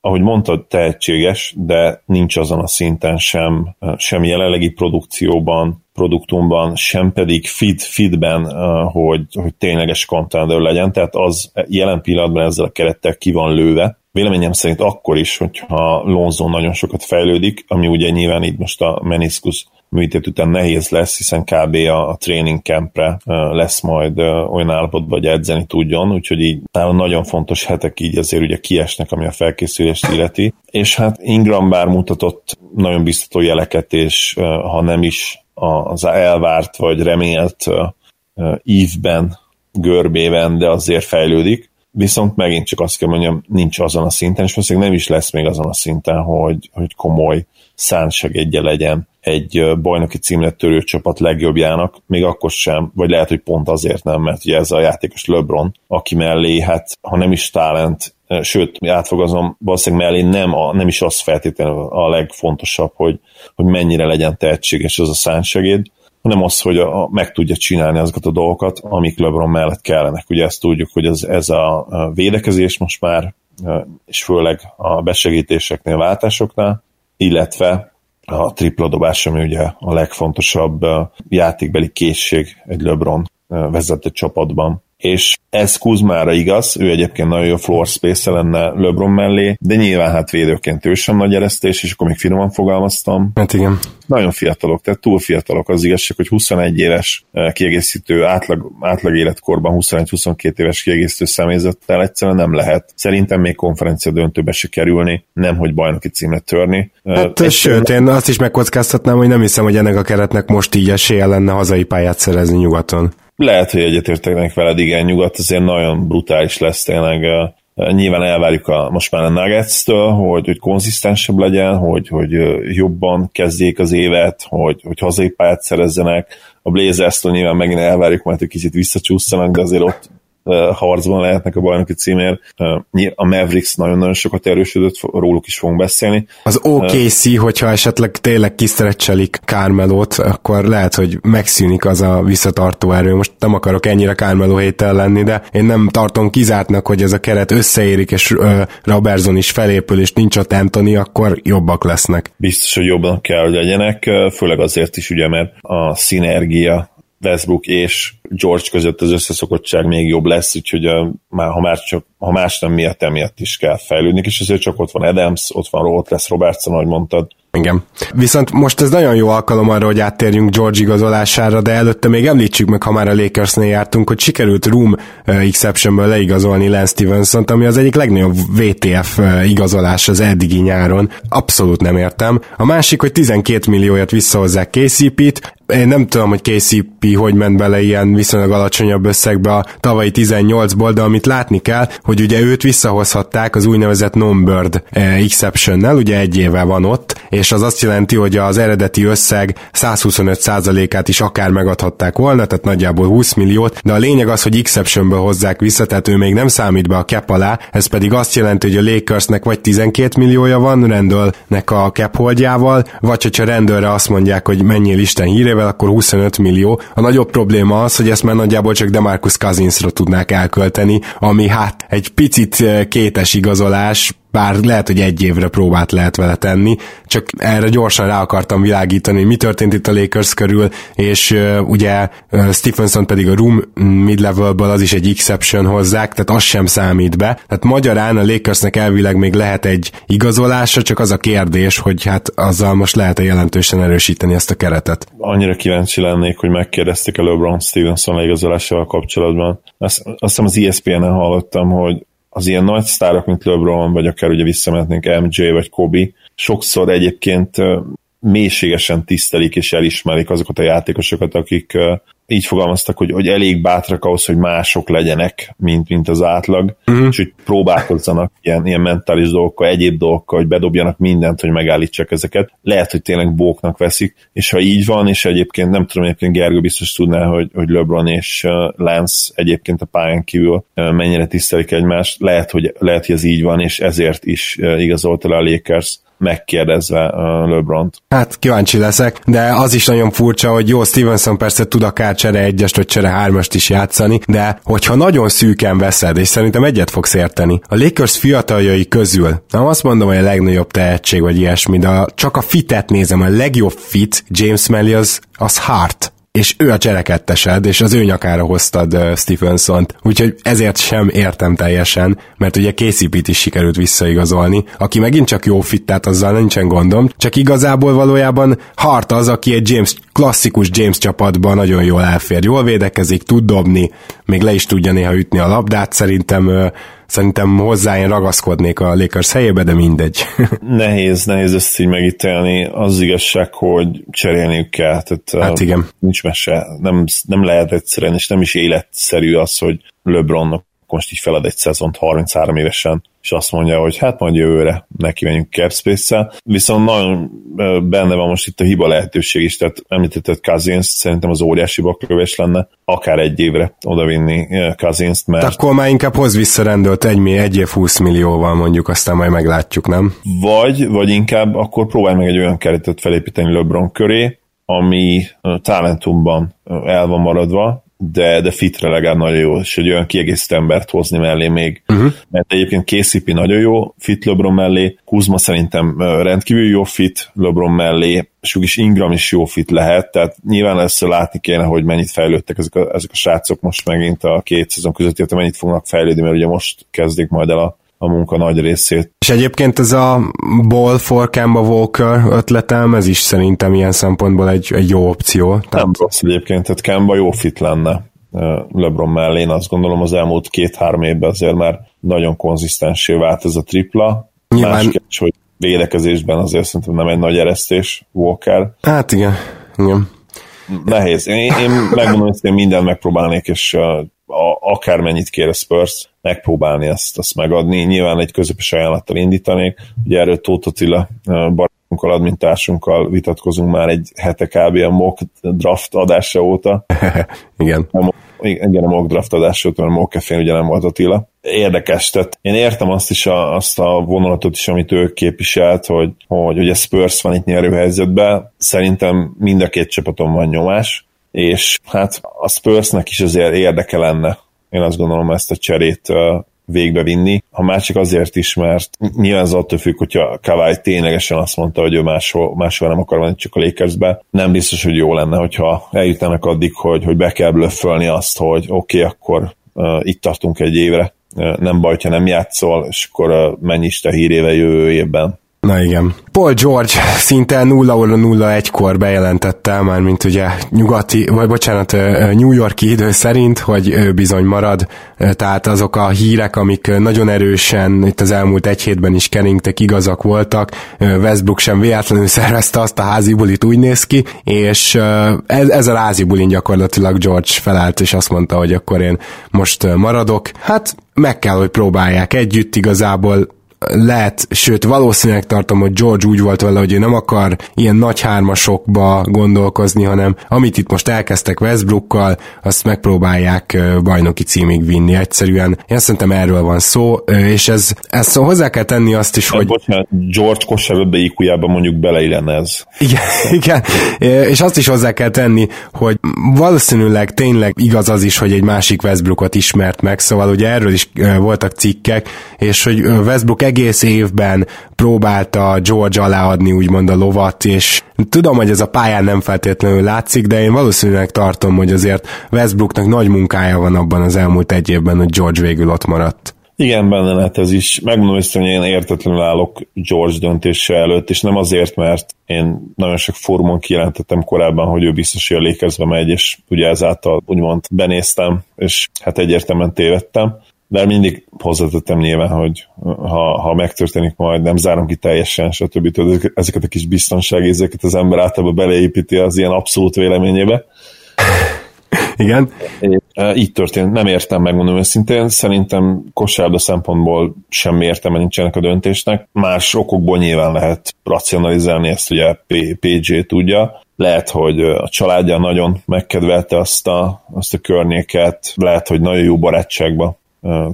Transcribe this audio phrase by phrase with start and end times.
[0.02, 7.48] ahogy mondtad, tehetséges, de nincs azon a szinten sem, sem jelenlegi produkcióban, produktumban, sem pedig
[7.48, 8.46] feed, feedben,
[8.86, 14.02] hogy, hogy tényleges contender legyen, tehát az jelen pillanatban ezzel a kerettel ki van lőve,
[14.14, 19.02] Véleményem szerint akkor is, hogyha Lonzo nagyon sokat fejlődik, ami ugye nyilván így most a
[19.04, 21.76] meniskus műtét után nehéz lesz, hiszen kb.
[21.76, 23.18] a, training campre
[23.52, 28.58] lesz majd olyan állapotban, hogy edzeni tudjon, úgyhogy így nagyon fontos hetek így azért ugye
[28.58, 30.54] kiesnek, ami a felkészülést illeti.
[30.66, 34.34] És hát Ingram bár mutatott nagyon biztató jeleket, és
[34.64, 37.66] ha nem is az elvárt vagy remélt
[38.64, 39.38] ívben,
[39.72, 44.54] görbében, de azért fejlődik, viszont megint csak azt kell mondjam, nincs azon a szinten, és
[44.54, 47.46] valószínűleg nem is lesz még azon a szinten, hogy, hogy komoly
[47.76, 53.70] szánsegedje legyen egy bajnoki címlet törő csapat legjobbjának, még akkor sem, vagy lehet, hogy pont
[53.70, 58.16] azért nem, mert ugye ez a játékos LeBron, aki mellé, hát ha nem is talent,
[58.42, 63.20] sőt, átfogazom, valószínűleg mellé nem, a, nem is az feltétlenül a legfontosabb, hogy,
[63.56, 65.86] hogy mennyire legyen tehetséges az a szánsegéd,
[66.24, 70.26] hanem az, hogy a, meg tudja csinálni azokat a dolgokat, amik LeBron mellett kellenek.
[70.30, 73.34] Ugye ezt tudjuk, hogy ez, ez a védekezés most már,
[74.06, 76.84] és főleg a besegítéseknél, váltásoknál,
[77.18, 77.94] illetve
[78.26, 80.86] a tripla dobás, ami ugye a legfontosabb
[81.30, 87.88] játékbeli készség egy LeBron vezetett csapatban és ez Kuzmára igaz, ő egyébként nagyon jó floor
[87.88, 92.18] space lenne LeBron mellé, de nyilván hát védőként ő sem nagy eresztés, és akkor még
[92.18, 93.32] finoman fogalmaztam.
[93.36, 93.80] Hát igen.
[94.06, 99.78] Nagyon fiatalok, tehát túl fiatalok az igazság, hogy 21 éves eh, kiegészítő, átlag, átlag életkorban
[99.80, 102.92] 21-22 éves kiegészítő személyzettel egyszerűen nem lehet.
[102.96, 106.92] Szerintem még konferencia döntőbe se kerülni, nem hogy bajnoki címet törni.
[107.04, 110.48] Eh, hát, Egy sőt, én azt is megkockáztatnám, hogy nem hiszem, hogy ennek a keretnek
[110.48, 113.14] most így esélye lenne hazai pályát szerezni nyugaton.
[113.36, 119.12] Lehet, hogy egyetértenek veled, igen, nyugat azért nagyon brutális lesz tényleg Nyilván elvárjuk a, most
[119.12, 122.32] már a Nuggets-től, hogy, hogy konzisztensebb legyen, hogy, hogy
[122.76, 126.28] jobban kezdjék az évet, hogy, hogy hazai pályát szerezzenek.
[126.62, 130.10] A Blazers-től nyilván megint elvárjuk majd, hogy kicsit visszacsúszanak, de azért ott
[130.74, 132.40] harcban lehetnek a bajnoki címért.
[133.16, 136.26] A Mavericks nagyon-nagyon sokat erősödött, róluk is fogunk beszélni.
[136.44, 143.16] Az OKC, hogyha esetleg tényleg kisztrecselik Kármelót, akkor lehet, hogy megszűnik az a visszatartó erő.
[143.16, 147.20] Most nem akarok ennyire Kármeló héttel lenni, de én nem tartom kizártnak, hogy ez a
[147.20, 148.36] keret összeérik, és
[148.84, 152.32] Robertson is felépül, és nincs ott Anthony, akkor jobbak lesznek.
[152.38, 156.93] Biztos, hogy jobban kell, hogy legyenek, főleg azért is, ugye, mert a szinergia
[157.24, 160.88] Westbrook és George között az összeszokottság még jobb lesz, úgyhogy
[161.30, 164.80] már, ha, már csak, ha más nem miatt, emiatt is kell fejlődni, és azért csak
[164.80, 167.28] ott van Adams, ott van ott lesz Robertson, ahogy mondtad,
[167.58, 167.84] igen.
[168.14, 172.68] Viszont most ez nagyon jó alkalom arra, hogy áttérjünk George igazolására, de előtte még említsük
[172.68, 177.78] meg, ha már a Lakersnél jártunk, hogy sikerült Room Exceptionből leigazolni Lance stevenson ami az
[177.78, 181.10] egyik legnagyobb VTF igazolás az eddigi nyáron.
[181.30, 182.42] Abszolút nem értem.
[182.58, 187.82] A másik, hogy 12 millióért visszahozzák KCP-t, én nem tudom, hogy KCP hogy ment bele
[187.82, 193.56] ilyen viszonylag alacsonyabb összegbe a tavalyi 18-ból, de amit látni kell, hogy ugye őt visszahozhatták
[193.56, 198.58] az úgynevezett non-bird exception-nel, ugye egy éve van ott, és az azt jelenti, hogy az
[198.58, 204.44] eredeti összeg 125%-át is akár megadhatták volna, tehát nagyjából 20 milliót, de a lényeg az,
[204.44, 208.14] hogy exceptionből hozzák vissza, tehát ő még nem számít be a cap alá, ez pedig
[208.14, 213.46] azt jelenti, hogy a Lakersnek vagy 12 milliója van Randallnek a cap holdjával, vagy hogyha
[213.46, 216.82] Randallre azt mondják, hogy menjél Isten hírével, évvel, akkor 25 millió.
[216.94, 221.86] A nagyobb probléma az, hogy ezt már nagyjából csak Demarcus Cousinsra tudnák elkölteni, ami hát
[221.90, 226.76] egy picit eh, kétes igazolás, bár lehet, hogy egy évre próbát lehet vele tenni,
[227.06, 231.70] csak erre gyorsan rá akartam világítani, hogy mi történt itt a Lakers körül, és uh,
[231.70, 233.62] ugye uh, Stephenson pedig a room
[234.06, 237.40] mid-levelből az is egy exception hozzák, tehát az sem számít be.
[237.48, 242.30] Tehát magyarán a Lakersnek elvileg még lehet egy igazolása, csak az a kérdés, hogy hát
[242.36, 245.08] azzal most lehet-e jelentősen erősíteni ezt a keretet.
[245.18, 249.60] Annyira kíváncsi lennék, hogy megkérdezték a LeBron Stevenson leigazolásával kapcsolatban.
[249.78, 254.30] Azt, azt hiszem az ESPN-en hallottam, hogy az ilyen nagy sztárok, mint LeBron, vagy akár
[254.30, 257.56] ugye visszamehetnénk MJ vagy Kobe, sokszor egyébként
[258.24, 261.78] mélységesen tisztelik és elismerik azokat a játékosokat, akik
[262.28, 267.08] így fogalmaztak, hogy, hogy elég bátrak ahhoz, hogy mások legyenek, mint, mint az átlag, uh-huh.
[267.08, 272.52] és hogy próbálkozzanak ilyen, ilyen mentális dolgokkal, egyéb dolgokkal, hogy bedobjanak mindent, hogy megállítsák ezeket.
[272.62, 276.60] Lehet, hogy tényleg bóknak veszik, és ha így van, és egyébként nem tudom, egyébként Gergő
[276.60, 282.52] biztos tudná, hogy, hogy LeBron és Lance egyébként a pályán kívül mennyire tisztelik egymást, lehet,
[282.52, 287.12] hogy, lehet, hogy ez így van, és ezért is igazolt el a Lakers megkérdezve
[287.46, 287.98] LeBron-t.
[288.10, 292.40] Hát kíváncsi leszek, de az is nagyon furcsa, hogy jó, Stevenson persze tud akár csere
[292.40, 297.14] egyest vagy csere hármast is játszani, de hogyha nagyon szűken veszed, és szerintem egyet fogsz
[297.14, 302.06] érteni, a Lakers fiataljai közül, nem azt mondom, hogy a legnagyobb tehetség vagy ilyesmi, de
[302.16, 306.78] csak a fitet nézem, a legjobb fit James Melly az, az Hart és ő a
[306.78, 309.96] cserekettesed, és az ő nyakára hoztad uh, Stephenson-t.
[310.02, 315.62] Úgyhogy ezért sem értem teljesen, mert ugye kcp is sikerült visszaigazolni, aki megint csak jó
[315.62, 320.98] fit, tehát azzal nincsen gondom, csak igazából valójában Hart az, aki egy James, klasszikus James
[320.98, 323.92] csapatban nagyon jól elfér, jól védekezik, tud dobni,
[324.26, 326.66] még le is tudja néha ütni a labdát, szerintem uh,
[327.14, 330.26] Szerintem hozzá én ragaszkodnék a Lakers helyébe, de mindegy.
[330.62, 332.66] nehéz, nehéz ezt így megítélni.
[332.66, 335.02] Az igazság, hogy cserélniük kell.
[335.02, 335.88] Tehát, hát igen.
[336.00, 336.66] Nincs mese.
[336.80, 341.56] Nem, nem lehet egyszerűen, és nem is életszerű az, hogy LeBronnak most így felad egy
[341.56, 347.32] szezont 33 évesen, és azt mondja, hogy hát majd jövőre neki menjünk capspace Viszont nagyon
[347.90, 352.36] benne van most itt a hiba lehetőség is, tehát említetted Cousins, szerintem az óriási baklövés
[352.36, 354.48] lenne, akár egy évre odavinni
[354.78, 355.44] cousins mert...
[355.44, 359.88] Tehát akkor már inkább hoz visszarendelt egy, egy év 20 millióval mondjuk, aztán majd meglátjuk,
[359.88, 360.14] nem?
[360.42, 365.24] Vagy, vagy inkább akkor próbálj meg egy olyan keretet felépíteni LeBron köré, ami
[365.62, 370.90] talentumban el van maradva, de, de fitre legalább nagyon jó, és egy olyan kiegészítő embert
[370.90, 371.84] hozni mellé még.
[371.88, 372.12] Uh-huh.
[372.30, 378.30] Mert egyébként KCP nagyon jó fit LeBron mellé, Kuzma szerintem rendkívül jó fit LeBron mellé,
[378.42, 382.58] és is Ingram is jó fit lehet, tehát nyilván ezt látni kéne, hogy mennyit fejlődtek
[382.58, 386.22] ezek a, ezek a srácok most megint a két szezon között, illetve mennyit fognak fejlődni,
[386.22, 389.12] mert ugye most kezdik majd el a a munka nagy részét.
[389.20, 390.32] És egyébként ez a
[390.68, 395.48] Ball for Kemba Walker ötletem, ez is szerintem ilyen szempontból egy, egy jó opció.
[395.48, 395.86] Tehát...
[395.86, 398.12] Nem rossz egyébként, tehát Kemba jó fit lenne
[398.72, 403.56] LeBron mellé, én azt gondolom az elmúlt két-három évben azért már nagyon konzisztensé vált ez
[403.56, 404.32] a tripla.
[404.48, 404.74] Nyilván...
[404.74, 408.72] Más kérdés, hogy védekezésben azért szerintem nem egy nagy eresztés Walker.
[408.82, 409.34] Hát igen,
[409.78, 410.10] igen.
[410.86, 411.28] Nehéz.
[411.28, 413.78] Én, én megmondom, hogy én mindent megpróbálnék, és
[414.34, 417.84] a, akármennyit kér a Spurs, megpróbálni ezt, azt megadni.
[417.84, 419.80] Nyilván egy közepes ajánlattal indítanék.
[420.06, 424.76] Ugye erről Tóth Attila barátunkkal, admintársunkkal vitatkozunk már egy hete kb.
[424.76, 426.86] a mock draft adása óta.
[427.58, 427.90] Igen.
[428.40, 431.28] igen, a mock draft adása óta, mert mock ugye nem volt Attila.
[431.42, 436.12] Érdekes, tehát én értem azt is, a, azt a vonalatot is, amit ő képviselt, hogy,
[436.28, 438.52] hogy ugye Spurs van itt nyerőhelyzetben.
[438.58, 444.38] Szerintem mind a két csapaton van nyomás, és hát a Spursnek is azért érdeke lenne,
[444.70, 446.14] én azt gondolom ezt a cserét
[446.66, 447.44] végbevinni.
[447.52, 451.82] Ha már csak azért is, mert nyilván az attól függ, hogyha Kawai ténylegesen azt mondta,
[451.82, 454.24] hogy ő máshol, máshol nem akar menni, csak a Lakersbe.
[454.30, 458.66] Nem biztos, hogy jó lenne, hogyha eljutanak addig, hogy, hogy be kell blöffölni azt, hogy
[458.68, 463.10] oké, okay, akkor uh, itt tartunk egy évre, uh, nem baj, ha nem játszol, és
[463.12, 465.40] akkor uh, menj is te hírével jövő évben.
[465.64, 466.14] Na igen.
[466.32, 471.92] Paul George szinte 0 óra 01-kor bejelentette, már mint ugye nyugati, vagy bocsánat,
[472.34, 474.88] New Yorki idő szerint, hogy ő bizony marad,
[475.32, 480.24] tehát azok a hírek, amik nagyon erősen itt az elmúlt egy hétben is keringtek, igazak
[480.24, 484.96] voltak, Westbrook sem véletlenül szervezte azt a házi bulit, úgy néz ki, és
[485.46, 489.18] ez, ez a házi bulin gyakorlatilag George felállt, és azt mondta, hogy akkor én
[489.52, 490.50] most maradok.
[490.60, 493.48] Hát meg kell, hogy próbálják együtt igazából,
[493.88, 498.20] lehet, sőt valószínűleg tartom, hogy George úgy volt vele, hogy ő nem akar ilyen nagy
[498.20, 505.78] hármasokba gondolkozni, hanem amit itt most elkezdtek Westbrookkal, azt megpróbálják bajnoki címig vinni egyszerűen.
[505.88, 507.16] Én szerintem erről van szó,
[507.54, 509.68] és ez, ezt hozzá kell tenni azt is, hogy...
[509.68, 512.84] Bocsánat, George kosárlabda iq mondjuk beleillene ez.
[513.00, 513.22] Igen,
[513.60, 513.84] igen,
[514.48, 516.20] és azt is hozzá kell tenni, hogy
[516.56, 521.10] valószínűleg tényleg igaz az is, hogy egy másik Westbrookot ismert meg, szóval ugye erről is
[521.38, 528.56] voltak cikkek, és hogy Westbrook egész évben próbálta George aláadni úgymond a lovat, és tudom,
[528.56, 533.28] hogy ez a pályán nem feltétlenül látszik, de én valószínűleg tartom, hogy azért Westbrooknak nagy
[533.28, 536.56] munkája van abban az elmúlt egy évben, hogy George végül ott maradt.
[536.76, 538.00] Igen, benne lehet ez is.
[538.00, 543.36] Megmondom hogy én értetlenül állok George döntése előtt, és nem azért, mert én nagyon sok
[543.36, 548.60] fórumon kijelentettem korábban, hogy ő biztos, hogy a lékezve megy, és ugye ezáltal úgymond benéztem,
[548.76, 550.56] és hát egyértelműen tévedtem
[550.94, 556.20] de mindig hozzátettem nyilván, hogy ha, ha megtörténik majd, nem zárom ki teljesen, stb.
[556.56, 560.86] Ezeket a kis biztonságézeket az ember általában beleépíti az ilyen abszolút véleményébe.
[562.36, 562.72] Igen.
[563.34, 569.48] E, így történt, nem értem, megmondom őszintén, szerintem kosárda szempontból semmi értelme nincsenek a döntésnek,
[569.52, 572.56] más okokból nyilván lehet racionalizálni, ezt ugye
[573.00, 579.22] PJ tudja, lehet, hogy a családja nagyon megkedvelte azt a, azt a környéket, lehet, hogy
[579.22, 580.42] nagyon jó barátságba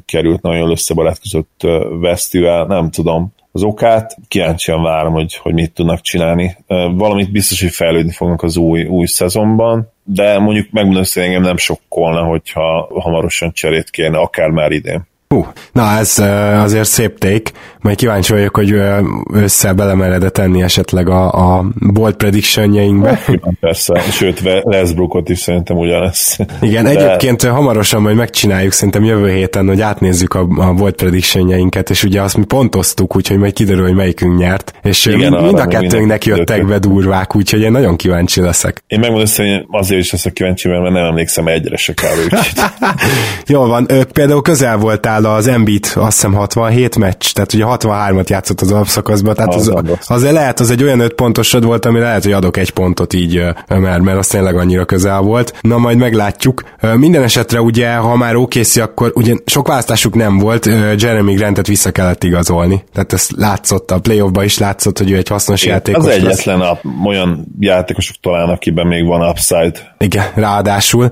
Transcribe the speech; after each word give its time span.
került 0.05 0.41
nagyon 0.41 0.71
összebarátkozott 0.71 1.67
Vesztivel, 1.99 2.65
nem 2.65 2.89
tudom 2.89 3.33
az 3.51 3.63
okát, 3.63 4.17
kíváncsian 4.27 4.83
várom, 4.83 5.13
hogy, 5.13 5.35
hogy 5.35 5.53
mit 5.53 5.71
tudnak 5.71 6.01
csinálni. 6.01 6.57
Valamit 6.91 7.31
biztos, 7.31 7.61
hogy 7.61 7.71
fejlődni 7.71 8.11
fognak 8.11 8.43
az 8.43 8.57
új, 8.57 8.85
új 8.85 9.05
szezonban, 9.05 9.91
de 10.03 10.39
mondjuk 10.39 10.71
megmondom, 10.71 11.03
hogy 11.13 11.23
engem 11.23 11.41
nem 11.41 11.57
sokkolna, 11.57 12.23
hogyha 12.23 12.89
hamarosan 12.99 13.51
cserét 13.53 13.89
kérne, 13.89 14.17
akár 14.17 14.49
már 14.49 14.71
idén. 14.71 15.07
Hú, 15.35 15.47
na 15.71 15.97
ez 15.97 16.17
azért 16.63 16.87
szép 16.87 17.17
take, 17.17 17.51
majd 17.81 17.97
kíváncsi 17.97 18.33
vagyok, 18.33 18.55
hogy 18.55 18.75
össze 19.33 19.73
belemered 19.73 20.31
tenni 20.31 20.61
esetleg 20.61 21.09
a, 21.09 21.31
a 21.57 21.65
bold 21.93 22.15
predictionjeinkbe. 22.15 23.19
Persze, 23.59 23.99
sőt 23.99 24.41
Westbrookot 24.63 25.29
is 25.29 25.39
szerintem 25.39 25.77
ugyanez. 25.77 26.37
Igen, 26.61 26.83
De... 26.83 26.89
egyébként 26.89 27.43
hamarosan 27.43 28.01
majd 28.01 28.15
megcsináljuk 28.15 28.71
szerintem 28.71 29.03
jövő 29.03 29.31
héten, 29.33 29.67
hogy 29.67 29.81
átnézzük 29.81 30.33
a, 30.33 30.47
a 30.57 30.73
bold 30.73 30.93
predictionjeinket, 30.93 31.89
és 31.89 32.03
ugye 32.03 32.21
azt 32.21 32.37
mi 32.37 32.45
pontoztuk, 32.45 33.15
úgyhogy 33.15 33.37
majd 33.37 33.53
kiderül, 33.53 33.83
hogy 33.83 33.95
melyikünk 33.95 34.37
nyert, 34.37 34.73
és 34.83 35.05
Igen, 35.05 35.19
mind, 35.19 35.43
mind 35.43 35.59
a 35.59 35.67
kettőnknek 35.67 36.25
jöttek 36.25 36.65
be 36.65 36.79
durvák, 36.79 37.35
úgyhogy 37.35 37.61
én 37.61 37.71
nagyon 37.71 37.95
kíváncsi 37.95 38.41
leszek. 38.41 38.83
Én 38.87 38.99
megmondom, 38.99 39.29
hogy 39.35 39.65
azért 39.71 40.01
is 40.01 40.11
leszek 40.11 40.33
kíváncsi, 40.33 40.67
mert 40.67 40.83
nem 40.83 41.05
emlékszem 41.05 41.47
egyre 41.47 41.77
se 41.77 41.93
kb. 41.93 42.35
Jól 43.47 43.67
van, 43.67 43.87
például 44.13 44.41
közel 44.41 44.77
voltál 44.77 45.17
például 45.19 45.39
az 45.39 45.47
Embiid 45.47 45.85
azt 45.95 46.15
hiszem 46.15 46.33
67 46.33 46.97
meccs, 46.97 47.31
tehát 47.33 47.53
ugye 47.53 47.63
63-at 47.67 48.27
játszott 48.27 48.61
az 48.61 48.71
alapszakaszban, 48.71 49.35
tehát 49.35 49.53
az, 49.53 49.67
az, 49.67 49.83
azért 50.07 50.33
lehet, 50.33 50.59
az 50.59 50.71
egy 50.71 50.83
olyan 50.83 50.99
5 50.99 51.13
pontosod 51.13 51.63
volt, 51.63 51.85
ami 51.85 51.99
lehet, 51.99 52.23
hogy 52.23 52.31
adok 52.31 52.57
egy 52.57 52.69
pontot 52.69 53.13
így, 53.13 53.43
mert, 53.67 54.01
mert 54.01 54.17
az 54.17 54.27
tényleg 54.27 54.55
annyira 54.55 54.85
közel 54.85 55.21
volt. 55.21 55.53
Na 55.61 55.77
majd 55.77 55.97
meglátjuk. 55.97 56.63
Minden 56.95 57.23
esetre 57.23 57.61
ugye, 57.61 57.95
ha 57.95 58.15
már 58.15 58.35
OKC, 58.35 58.75
akkor 58.75 59.11
ugye 59.15 59.35
sok 59.45 59.67
választásuk 59.67 60.15
nem 60.15 60.37
volt, 60.37 60.65
Jeremy 60.97 61.33
Grantet 61.33 61.67
vissza 61.67 61.91
kellett 61.91 62.23
igazolni. 62.23 62.83
Tehát 62.93 63.13
ez 63.13 63.27
látszott, 63.35 63.91
a 63.91 63.99
playoffban 63.99 64.43
is 64.43 64.57
látszott, 64.57 64.97
hogy 64.97 65.11
ő 65.11 65.15
egy 65.15 65.27
hasznos 65.27 65.61
Igen, 65.61 65.73
játékos. 65.73 66.05
Az 66.05 66.09
egyetlen 66.09 66.61
a, 66.61 66.79
olyan 67.05 67.47
játékosok 67.59 68.15
talán, 68.21 68.49
akiben 68.49 68.87
még 68.87 69.05
van 69.05 69.29
upside. 69.29 69.95
Igen, 69.97 70.25
ráadásul. 70.35 71.09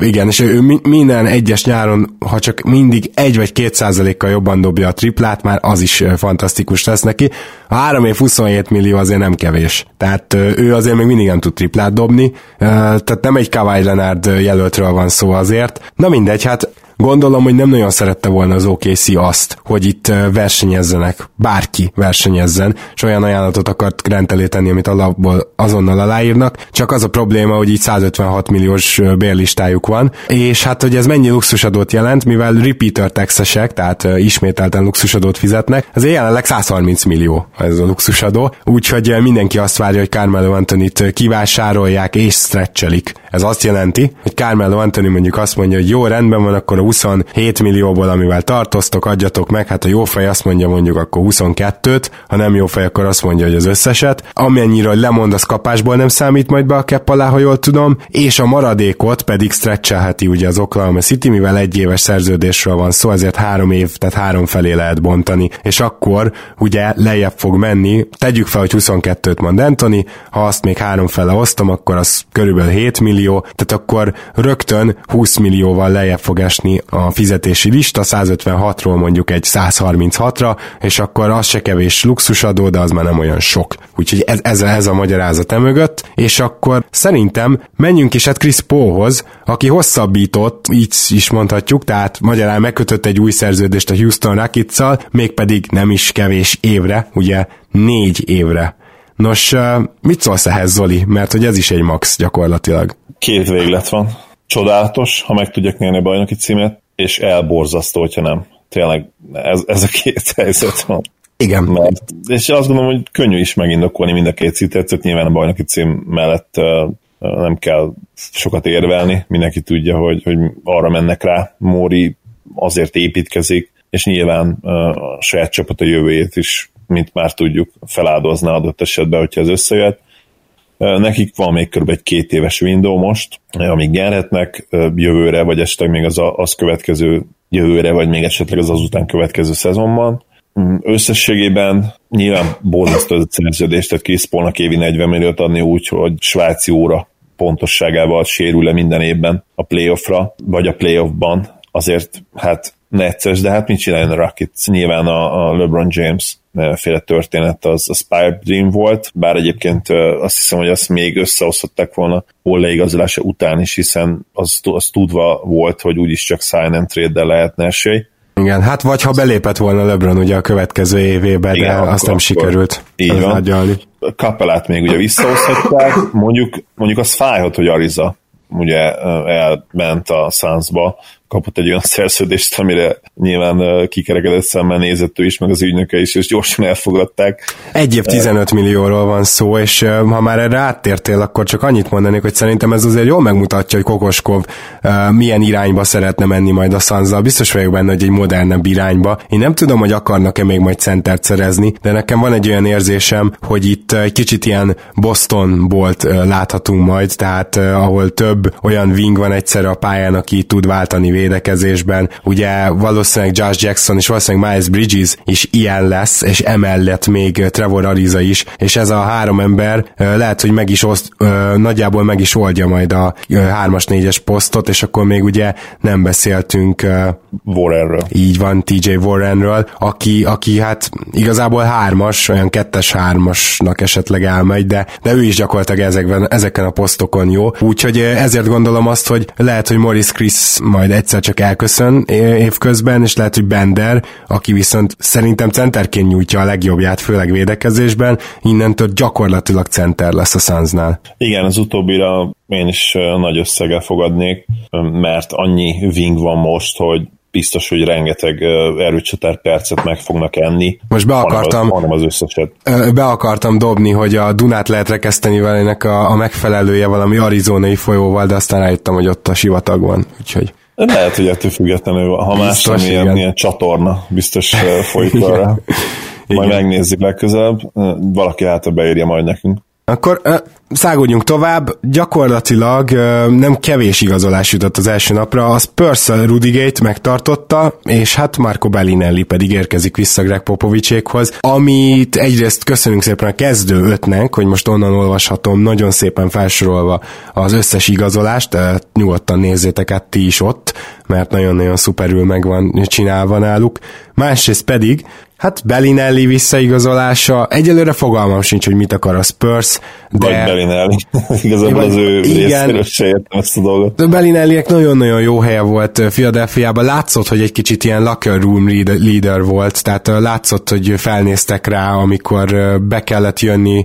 Igen, 0.00 0.28
és 0.28 0.40
ő 0.40 0.60
minden 0.82 1.26
egyes 1.26 1.64
nyáron, 1.64 2.16
ha 2.18 2.38
csak 2.38 2.60
mindig 2.60 3.10
egy 3.14 3.36
vagy 3.42 3.52
két 3.52 3.74
százalékkal 3.74 4.30
jobban 4.30 4.60
dobja 4.60 4.88
a 4.88 4.92
triplát, 4.92 5.42
már 5.42 5.58
az 5.62 5.80
is 5.80 6.04
fantasztikus 6.16 6.84
lesz 6.84 7.02
neki. 7.02 7.30
A 7.68 7.74
3 7.74 8.04
év 8.04 8.16
27 8.16 8.70
millió 8.70 8.96
azért 8.96 9.18
nem 9.18 9.34
kevés. 9.34 9.86
Tehát 9.96 10.34
ő 10.34 10.74
azért 10.74 10.96
még 10.96 11.06
mindig 11.06 11.26
nem 11.26 11.40
tud 11.40 11.54
triplát 11.54 11.92
dobni, 11.92 12.32
tehát 12.58 13.18
nem 13.20 13.36
egy 13.36 13.48
Kawhi 13.48 13.82
Leonard 13.82 14.26
jelöltről 14.26 14.92
van 14.92 15.08
szó 15.08 15.30
azért. 15.30 15.92
Na 15.96 16.08
mindegy, 16.08 16.44
hát 16.44 16.68
Gondolom, 17.02 17.42
hogy 17.42 17.54
nem 17.54 17.68
nagyon 17.68 17.90
szerette 17.90 18.28
volna 18.28 18.54
az 18.54 18.64
OKC 18.64 19.08
azt, 19.16 19.58
hogy 19.64 19.86
itt 19.86 20.12
versenyezzenek, 20.32 21.28
bárki 21.36 21.92
versenyezzen, 21.94 22.76
és 22.94 23.02
olyan 23.02 23.22
ajánlatot 23.22 23.68
akart 23.68 24.02
Grant 24.02 24.32
elé 24.32 24.46
tenni, 24.46 24.70
amit 24.70 24.86
alapból 24.86 25.52
azonnal 25.56 25.98
aláírnak, 25.98 26.66
csak 26.70 26.92
az 26.92 27.02
a 27.04 27.08
probléma, 27.08 27.56
hogy 27.56 27.68
így 27.68 27.80
156 27.80 28.50
milliós 28.50 29.00
bérlistájuk 29.18 29.86
van, 29.86 30.12
és 30.28 30.62
hát, 30.62 30.82
hogy 30.82 30.96
ez 30.96 31.06
mennyi 31.06 31.28
luxusadót 31.28 31.92
jelent, 31.92 32.24
mivel 32.24 32.52
repeater 32.52 33.10
texesek, 33.10 33.72
tehát 33.72 34.08
ismételten 34.16 34.82
luxusadót 34.82 35.38
fizetnek, 35.38 35.90
ez 35.92 36.04
jelenleg 36.04 36.44
130 36.44 37.04
millió 37.04 37.46
ez 37.58 37.78
a 37.78 37.84
luxusadó, 37.84 38.54
úgyhogy 38.64 39.16
mindenki 39.22 39.58
azt 39.58 39.76
várja, 39.76 39.98
hogy 39.98 40.10
Carmelo 40.10 40.52
Anthony-t 40.52 41.12
kivásárolják 41.12 42.14
és 42.16 42.34
stretchelik 42.34 43.12
Ez 43.32 43.42
azt 43.42 43.62
jelenti, 43.62 44.12
hogy 44.22 44.34
Carmelo 44.34 44.78
Anthony 44.78 45.10
mondjuk 45.10 45.36
azt 45.36 45.56
mondja, 45.56 45.78
hogy 45.78 45.88
jó, 45.88 46.06
rendben 46.06 46.42
van, 46.42 46.54
akkor 46.54 46.78
a 46.78 46.82
27 46.82 47.62
millióból, 47.62 48.08
amivel 48.08 48.42
tartoztok, 48.42 49.06
adjatok 49.06 49.50
meg, 49.50 49.66
hát 49.66 49.84
a 49.84 49.88
jó 49.88 50.04
fej 50.04 50.28
azt 50.28 50.44
mondja 50.44 50.68
mondjuk 50.68 50.96
akkor 50.96 51.22
22-t, 51.24 52.06
ha 52.28 52.36
nem 52.36 52.54
jó 52.54 52.66
fej, 52.66 52.84
akkor 52.84 53.04
azt 53.04 53.22
mondja, 53.22 53.46
hogy 53.46 53.54
az 53.54 53.66
összeset. 53.66 54.24
Amennyire, 54.32 54.88
hogy 54.88 54.98
lemond, 54.98 55.32
az 55.32 55.42
kapásból 55.42 55.96
nem 55.96 56.08
számít 56.08 56.50
majd 56.50 56.66
be 56.66 56.74
a 56.74 56.82
kepp 56.82 57.08
alá, 57.08 57.28
ha 57.28 57.38
jól 57.38 57.58
tudom, 57.58 57.96
és 58.08 58.38
a 58.38 58.46
maradékot 58.46 59.22
pedig 59.22 59.52
stretchelheti 59.52 60.26
ugye 60.26 60.48
az 60.48 60.58
Oklahoma 60.58 61.00
City, 61.00 61.28
mivel 61.28 61.56
egy 61.56 61.78
éves 61.78 62.00
szerződésről 62.00 62.74
van 62.74 62.90
szó, 62.90 63.10
ezért 63.10 63.36
három 63.36 63.70
év, 63.70 63.96
tehát 63.96 64.14
három 64.14 64.46
felé 64.46 64.72
lehet 64.72 65.02
bontani, 65.02 65.50
és 65.62 65.80
akkor 65.80 66.32
ugye 66.58 66.92
lejjebb 66.96 67.34
fog 67.36 67.56
menni, 67.56 68.06
tegyük 68.18 68.46
fel, 68.46 68.60
hogy 68.60 68.72
22-t 68.78 69.40
mond 69.40 69.58
Anthony, 69.58 70.04
ha 70.30 70.46
azt 70.46 70.64
még 70.64 70.78
három 70.78 71.06
fele 71.06 71.32
osztom, 71.32 71.70
akkor 71.70 71.96
az 71.96 72.24
körülbelül 72.32 72.70
7 72.70 73.00
millió, 73.22 73.40
tehát 73.40 73.72
akkor 73.72 74.14
rögtön 74.34 74.96
20 75.02 75.36
millióval 75.36 75.90
lejjebb 75.90 76.18
fog 76.18 76.40
esni 76.40 76.80
a 76.88 77.10
fizetési 77.10 77.70
lista, 77.70 78.02
156-ról 78.04 78.98
mondjuk 78.98 79.30
egy 79.30 79.44
136-ra, 79.48 80.56
és 80.80 80.98
akkor 80.98 81.30
az 81.30 81.46
se 81.46 81.62
kevés 81.62 82.04
luxusadó, 82.04 82.68
de 82.68 82.80
az 82.80 82.90
már 82.90 83.04
nem 83.04 83.18
olyan 83.18 83.40
sok. 83.40 83.74
Úgyhogy 83.96 84.20
ez, 84.20 84.38
ez, 84.42 84.60
ez 84.60 84.86
a 84.86 84.92
magyarázat 84.92 85.52
emögött, 85.52 86.08
és 86.14 86.40
akkor 86.40 86.84
szerintem 86.90 87.60
menjünk 87.76 88.14
is 88.14 88.24
hát 88.24 88.38
Chris 88.38 88.60
Paulhoz, 88.60 89.24
aki 89.44 89.68
hosszabbított, 89.68 90.66
így 90.72 90.94
is 91.08 91.30
mondhatjuk, 91.30 91.84
tehát 91.84 92.20
magyarán 92.20 92.60
megkötött 92.60 93.06
egy 93.06 93.20
új 93.20 93.30
szerződést 93.30 93.90
a 93.90 93.96
Houston 93.96 94.34
rockets 94.34 94.98
mégpedig 95.10 95.66
nem 95.70 95.90
is 95.90 96.12
kevés 96.12 96.58
évre, 96.60 97.08
ugye 97.14 97.46
négy 97.70 98.28
évre. 98.28 98.76
Nos, 99.16 99.54
mit 100.00 100.20
szólsz 100.20 100.46
ehhez, 100.46 100.72
Zoli? 100.72 101.04
Mert 101.06 101.32
hogy 101.32 101.44
ez 101.44 101.56
is 101.56 101.70
egy 101.70 101.82
max 101.82 102.16
gyakorlatilag. 102.16 102.96
Két 103.22 103.48
véglet 103.48 103.88
van. 103.88 104.08
Csodálatos, 104.46 105.22
ha 105.22 105.34
meg 105.34 105.50
tudják 105.50 105.78
nyerni 105.78 105.98
a 105.98 106.02
bajnoki 106.02 106.34
címet, 106.34 106.80
és 106.94 107.18
elborzasztó, 107.18 108.00
hogyha 108.00 108.20
nem. 108.20 108.46
Tényleg 108.68 109.08
ez, 109.32 109.62
ez 109.66 109.82
a 109.82 109.86
két 109.86 110.32
helyzet 110.36 110.80
van. 110.80 111.00
Igen. 111.36 111.62
Mert, 111.64 112.02
és 112.26 112.48
azt 112.48 112.66
gondolom, 112.66 112.92
hogy 112.92 113.02
könnyű 113.12 113.38
is 113.38 113.54
megindokolni 113.54 114.12
mind 114.12 114.26
a 114.26 114.32
két 114.32 114.54
szituációt, 114.54 115.02
nyilván 115.02 115.26
a 115.26 115.30
bajnoki 115.30 115.62
cím 115.62 115.88
mellett 115.88 116.54
uh, 116.56 116.90
nem 117.18 117.56
kell 117.56 117.92
sokat 118.14 118.66
érvelni, 118.66 119.24
mindenki 119.28 119.60
tudja, 119.60 119.96
hogy, 119.96 120.22
hogy 120.22 120.38
arra 120.64 120.88
mennek 120.88 121.22
rá, 121.22 121.54
Móri 121.58 122.16
azért 122.54 122.96
építkezik, 122.96 123.72
és 123.90 124.04
nyilván 124.04 124.58
uh, 124.62 124.72
a 124.88 125.18
saját 125.20 125.52
csapat 125.52 125.80
a 125.80 125.84
jövőjét 125.84 126.36
is, 126.36 126.70
mint 126.86 127.14
már 127.14 127.34
tudjuk, 127.34 127.72
feláldozna 127.86 128.54
adott 128.54 128.80
esetben, 128.80 129.20
hogyha 129.20 129.40
ez 129.40 129.48
összejött. 129.48 130.00
Nekik 130.76 131.36
van 131.36 131.52
még 131.52 131.68
kb. 131.68 131.88
egy 131.90 132.02
két 132.02 132.32
éves 132.32 132.60
window 132.60 132.96
most, 132.96 133.40
amíg 133.52 133.90
nyerhetnek 133.90 134.66
jövőre, 134.94 135.42
vagy 135.42 135.60
esetleg 135.60 135.90
még 135.90 136.04
az, 136.04 136.18
a, 136.18 136.36
az 136.36 136.54
következő 136.54 137.22
jövőre, 137.48 137.92
vagy 137.92 138.08
még 138.08 138.22
esetleg 138.22 138.58
az 138.58 138.70
azután 138.70 139.06
következő 139.06 139.52
szezonban 139.52 140.24
Mm, 140.60 140.76
összességében 140.82 141.94
nyilván 142.08 142.56
borzasztó 142.60 143.14
ez 143.14 143.22
a 143.22 143.26
szerződés, 143.30 143.86
tehát 143.86 144.28
Paulnak 144.30 144.58
évi 144.58 144.76
40 144.76 145.08
milliót 145.08 145.40
adni 145.40 145.60
úgy, 145.60 145.88
hogy 145.88 146.12
svájci 146.20 146.70
óra 146.70 147.08
pontosságával 147.36 148.24
sérül-e 148.24 148.72
minden 148.72 149.00
évben 149.00 149.44
a 149.54 149.62
playoffra, 149.62 150.34
vagy 150.44 150.66
a 150.66 150.74
playoffban, 150.74 151.60
azért 151.70 152.22
hát 152.34 152.74
necces, 152.88 153.40
de 153.40 153.50
hát 153.50 153.68
mit 153.68 153.78
csináljon 153.78 154.10
a 154.10 154.14
Rockets? 154.14 154.66
Nyilván 154.66 155.06
a, 155.06 155.48
a 155.48 155.56
LeBron 155.56 155.86
James 155.90 156.36
féle 156.74 156.98
történet 156.98 157.64
az 157.64 157.90
a 157.90 157.94
Spire 157.94 158.38
Dream 158.44 158.70
volt, 158.70 159.10
bár 159.14 159.36
egyébként 159.36 159.88
azt 160.20 160.36
hiszem, 160.36 160.58
hogy 160.58 160.68
azt 160.68 160.88
még 160.88 161.16
összeosztották 161.16 161.94
volna 161.94 162.24
hol 162.42 162.60
leigazolása 162.60 163.22
után 163.22 163.60
is, 163.60 163.74
hiszen 163.74 164.26
az, 164.32 164.60
az 164.62 164.88
tudva 164.92 165.40
volt, 165.44 165.80
hogy 165.80 165.98
úgyis 165.98 166.24
csak 166.24 166.42
sign 166.42 166.72
and 166.72 166.88
trade-del 166.88 167.26
lehetne 167.26 167.64
esély. 167.64 168.06
Igen, 168.34 168.62
hát 168.62 168.82
vagy 168.82 169.02
ha 169.02 169.10
belépett 169.10 169.56
volna 169.56 169.84
LeBron 169.84 170.18
ugye 170.18 170.36
a 170.36 170.40
következő 170.40 170.98
évébe, 170.98 171.54
Igen, 171.54 171.68
de 171.68 171.74
akkor, 171.74 171.88
azt 171.88 172.06
nem 172.06 172.18
sikerült 172.18 172.82
így 172.96 173.20
van. 173.20 173.48
A 173.98 174.14
Kapelát 174.14 174.68
még 174.68 174.82
ugye 174.82 174.96
visszahozhatták, 174.96 175.94
mondjuk, 176.12 176.54
mondjuk 176.74 176.98
az 176.98 177.14
fájhat, 177.14 177.54
hogy 177.54 177.66
Ariza 177.66 178.16
ugye 178.48 178.94
elment 179.26 180.10
a 180.10 180.30
Sunsba, 180.30 180.98
kapott 181.32 181.58
egy 181.58 181.68
olyan 181.68 181.80
szerződést, 181.80 182.58
amire 182.58 182.96
nyilván 183.14 183.88
kikerekedett 183.88 184.42
szemmel 184.42 184.78
nézett 184.78 185.18
ő 185.18 185.24
is, 185.24 185.38
meg 185.38 185.50
az 185.50 185.62
ügynöke 185.62 185.98
is, 186.00 186.14
és 186.14 186.26
gyorsan 186.26 186.64
elfogadták. 186.64 187.54
Egy 187.72 187.96
év 187.96 188.04
15 188.04 188.52
millióról 188.52 189.04
van 189.04 189.24
szó, 189.24 189.58
és 189.58 189.80
ha 189.88 190.20
már 190.20 190.38
erre 190.38 190.58
áttértél, 190.58 191.20
akkor 191.20 191.44
csak 191.44 191.62
annyit 191.62 191.90
mondanék, 191.90 192.22
hogy 192.22 192.34
szerintem 192.34 192.72
ez 192.72 192.84
azért 192.84 193.06
jól 193.06 193.20
megmutatja, 193.20 193.78
hogy 193.78 193.86
Kokoskov 193.86 194.44
milyen 195.10 195.42
irányba 195.42 195.84
szeretne 195.84 196.24
menni 196.24 196.50
majd 196.50 196.72
a 196.72 196.78
Sanzal. 196.78 197.20
Biztos 197.20 197.52
vagyok 197.52 197.72
benne, 197.72 197.92
hogy 197.92 198.02
egy 198.02 198.08
modernebb 198.08 198.66
irányba. 198.66 199.18
Én 199.28 199.38
nem 199.38 199.54
tudom, 199.54 199.78
hogy 199.78 199.92
akarnak-e 199.92 200.44
még 200.44 200.58
majd 200.58 200.78
centert 200.78 201.24
szerezni, 201.24 201.74
de 201.82 201.92
nekem 201.92 202.20
van 202.20 202.32
egy 202.32 202.48
olyan 202.48 202.66
érzésem, 202.66 203.32
hogy 203.40 203.66
itt 203.66 203.92
egy 203.92 204.12
kicsit 204.12 204.46
ilyen 204.46 204.76
Boston 204.94 205.68
bolt 205.68 206.02
láthatunk 206.02 206.86
majd, 206.86 207.12
tehát 207.16 207.56
ahol 207.56 208.10
több 208.10 208.54
olyan 208.62 208.90
wing 208.90 209.18
van 209.18 209.32
egyszerre 209.32 209.68
a 209.68 209.74
pályán, 209.74 210.14
aki 210.14 210.42
tud 210.42 210.66
váltani 210.66 211.10
védekezésben. 211.22 212.10
Ugye 212.24 212.68
valószínűleg 212.70 213.36
Josh 213.36 213.62
Jackson 213.64 213.96
és 213.96 214.06
valószínűleg 214.06 214.48
Miles 214.48 214.68
Bridges 214.68 215.16
is 215.24 215.48
ilyen 215.50 215.88
lesz, 215.88 216.22
és 216.22 216.40
emellett 216.40 217.06
még 217.06 217.46
Trevor 217.50 217.84
Ariza 217.84 218.20
is, 218.20 218.44
és 218.56 218.76
ez 218.76 218.90
a 218.90 219.00
három 219.00 219.40
ember 219.40 219.84
lehet, 219.96 220.40
hogy 220.40 220.50
meg 220.50 220.70
is 220.70 220.84
oszt, 220.84 221.08
nagyjából 221.56 222.04
meg 222.04 222.20
is 222.20 222.34
oldja 222.34 222.66
majd 222.66 222.92
a 222.92 223.14
3-as, 223.28 223.84
4-es 223.86 224.16
posztot, 224.24 224.68
és 224.68 224.82
akkor 224.82 225.04
még 225.04 225.24
ugye 225.24 225.54
nem 225.80 226.02
beszéltünk 226.02 226.86
Warrenről. 227.44 228.02
Így 228.08 228.38
van, 228.38 228.64
TJ 228.64 228.94
Warrenről, 228.94 229.68
aki, 229.78 230.24
aki 230.24 230.60
hát 230.60 230.90
igazából 231.12 231.62
hármas, 231.62 232.28
olyan 232.28 232.48
kettes 232.48 232.92
hármasnak 232.92 233.80
esetleg 233.80 234.24
elmegy, 234.24 234.66
de, 234.66 234.86
de 235.02 235.12
ő 235.12 235.24
is 235.24 235.36
gyakorlatilag 235.36 235.80
ezekben, 235.80 236.28
ezeken 236.30 236.64
a 236.64 236.70
posztokon 236.70 237.30
jó. 237.30 237.50
Úgyhogy 237.60 237.98
ezért 237.98 238.46
gondolom 238.46 238.86
azt, 238.86 239.08
hogy 239.08 239.32
lehet, 239.36 239.68
hogy 239.68 239.76
Morris 239.76 240.12
Chris 240.12 240.58
majd 240.62 240.90
egyszer 240.90 241.11
egyszer 241.14 241.34
csak 241.34 241.46
elköszön 241.46 242.04
évközben, 242.38 243.02
és 243.02 243.16
lehet, 243.16 243.34
hogy 243.34 243.44
Bender, 243.44 244.02
aki 244.26 244.52
viszont 244.52 244.96
szerintem 244.98 245.48
centerként 245.50 246.08
nyújtja 246.08 246.40
a 246.40 246.44
legjobbját, 246.44 247.00
főleg 247.00 247.32
védekezésben, 247.32 248.18
innentől 248.42 248.88
gyakorlatilag 248.94 249.66
center 249.66 250.12
lesz 250.12 250.34
a 250.34 250.38
Sunsnál. 250.38 251.00
Igen, 251.16 251.44
az 251.44 251.56
utóbbira 251.58 252.30
én 252.46 252.68
is 252.68 252.92
nagy 253.18 253.38
összeggel 253.38 253.80
fogadnék, 253.80 254.46
mert 254.92 255.32
annyi 255.32 255.86
wing 255.94 256.18
van 256.18 256.38
most, 256.38 256.76
hogy 256.76 257.02
biztos, 257.30 257.68
hogy 257.68 257.84
rengeteg 257.84 258.42
erőcsatár 258.78 259.40
percet 259.40 259.84
meg 259.84 259.98
fognak 259.98 260.36
enni. 260.36 260.78
Most 260.88 261.06
be 261.06 261.14
akartam, 261.14 261.68
hanem 261.68 261.90
az, 261.90 262.02
összeset. 262.02 262.52
Be 262.94 263.04
akartam 263.04 263.58
dobni, 263.58 263.90
hogy 263.90 264.14
a 264.16 264.32
Dunát 264.32 264.68
lehet 264.68 264.88
rekeszteni 264.88 265.40
velenek 265.40 265.84
a, 265.84 266.10
a 266.10 266.14
megfelelője 266.14 266.86
valami 266.86 267.16
arizonai 267.16 267.76
folyóval, 267.76 268.26
de 268.26 268.34
aztán 268.34 268.60
rájöttem, 268.60 268.94
hogy 268.94 269.08
ott 269.08 269.28
a 269.28 269.34
sivatag 269.34 269.80
van, 269.80 270.06
úgyhogy 270.20 270.52
lehet, 270.74 271.16
hogy 271.16 271.28
ettől 271.28 271.50
függetlenül, 271.50 272.16
ha 272.16 272.36
más 272.36 272.64
nem 272.64 272.78
ilyen, 272.78 273.16
ilyen 273.16 273.34
csatorna 273.34 274.04
biztos 274.08 274.54
folyik 274.82 275.22
arra. 275.24 275.58
Majd 276.26 276.48
megnézzük 276.48 277.00
legközelebb. 277.00 277.60
Valaki 278.12 278.44
hát 278.44 278.74
beírja 278.74 279.06
majd 279.06 279.24
nekünk. 279.24 279.58
Akkor 279.84 280.20
uh, 280.24 280.34
szágódjunk 280.70 281.24
tovább, 281.24 281.78
gyakorlatilag 281.80 282.90
nem 283.30 283.56
kevés 283.56 284.00
igazolás 284.00 284.52
jutott 284.52 284.76
az 284.76 284.86
első 284.86 285.14
napra, 285.14 285.46
az 285.46 285.64
Purcell 285.64 286.26
Rudigate 286.26 286.82
megtartotta, 286.82 287.78
és 287.82 288.14
hát 288.14 288.36
Marco 288.36 288.68
Bellinelli 288.68 289.22
pedig 289.22 289.52
érkezik 289.52 289.96
vissza 289.96 290.22
Greg 290.22 290.42
Popovicsékhoz, 290.42 291.38
amit 291.40 292.16
egyrészt 292.16 292.64
köszönünk 292.64 293.02
szépen 293.02 293.28
a 293.28 293.34
kezdő 293.34 293.82
ötnek, 293.82 294.34
hogy 294.34 294.46
most 294.46 294.68
onnan 294.68 294.92
olvashatom 294.92 295.60
nagyon 295.60 295.90
szépen 295.90 296.28
felsorolva 296.28 297.00
az 297.32 297.52
összes 297.52 297.88
igazolást, 297.88 298.54
uh, 298.54 298.60
nyugodtan 298.94 299.38
nézzétek 299.38 299.90
át 299.90 300.04
ti 300.04 300.26
is 300.26 300.40
ott, 300.40 300.72
mert 301.06 301.30
nagyon-nagyon 301.30 301.76
szuperül 301.76 302.24
meg 302.24 302.44
van 302.44 302.82
csinálva 302.86 303.38
náluk. 303.38 303.78
Másrészt 304.14 304.62
pedig 304.62 305.04
Hát 305.42 305.62
Bellinelli 305.66 306.26
visszaigazolása, 306.26 307.46
egyelőre 307.50 307.92
fogalmam 307.92 308.40
sincs, 308.40 308.64
hogy 308.64 308.74
mit 308.74 308.92
akar 308.92 309.14
a 309.14 309.22
Spurs, 309.22 309.78
de... 310.10 310.26
Vagy 310.26 310.44
Bellinelli. 310.44 310.96
Igazából 311.42 311.82
az 311.82 311.94
ő 311.94 312.20
részéről 312.20 312.82
se 312.82 313.06
értem 313.06 313.38
ezt 313.38 313.56
a 313.56 313.60
dolgot. 313.60 313.94
De 313.94 314.06
Bellinellinek 314.06 314.68
nagyon-nagyon 314.68 315.20
jó 315.20 315.40
helye 315.40 315.60
volt 315.60 316.02
Philadelphiában. 316.08 316.84
Látszott, 316.84 317.28
hogy 317.28 317.40
egy 317.40 317.52
kicsit 317.52 317.84
ilyen 317.84 318.02
locker 318.02 318.40
room 318.40 318.68
leader 318.84 319.44
volt, 319.44 319.82
tehát 319.82 320.06
látszott, 320.06 320.68
hogy 320.68 320.92
felnéztek 320.96 321.66
rá, 321.66 321.92
amikor 321.92 322.80
be 322.82 323.00
kellett 323.00 323.40
jönni 323.40 323.84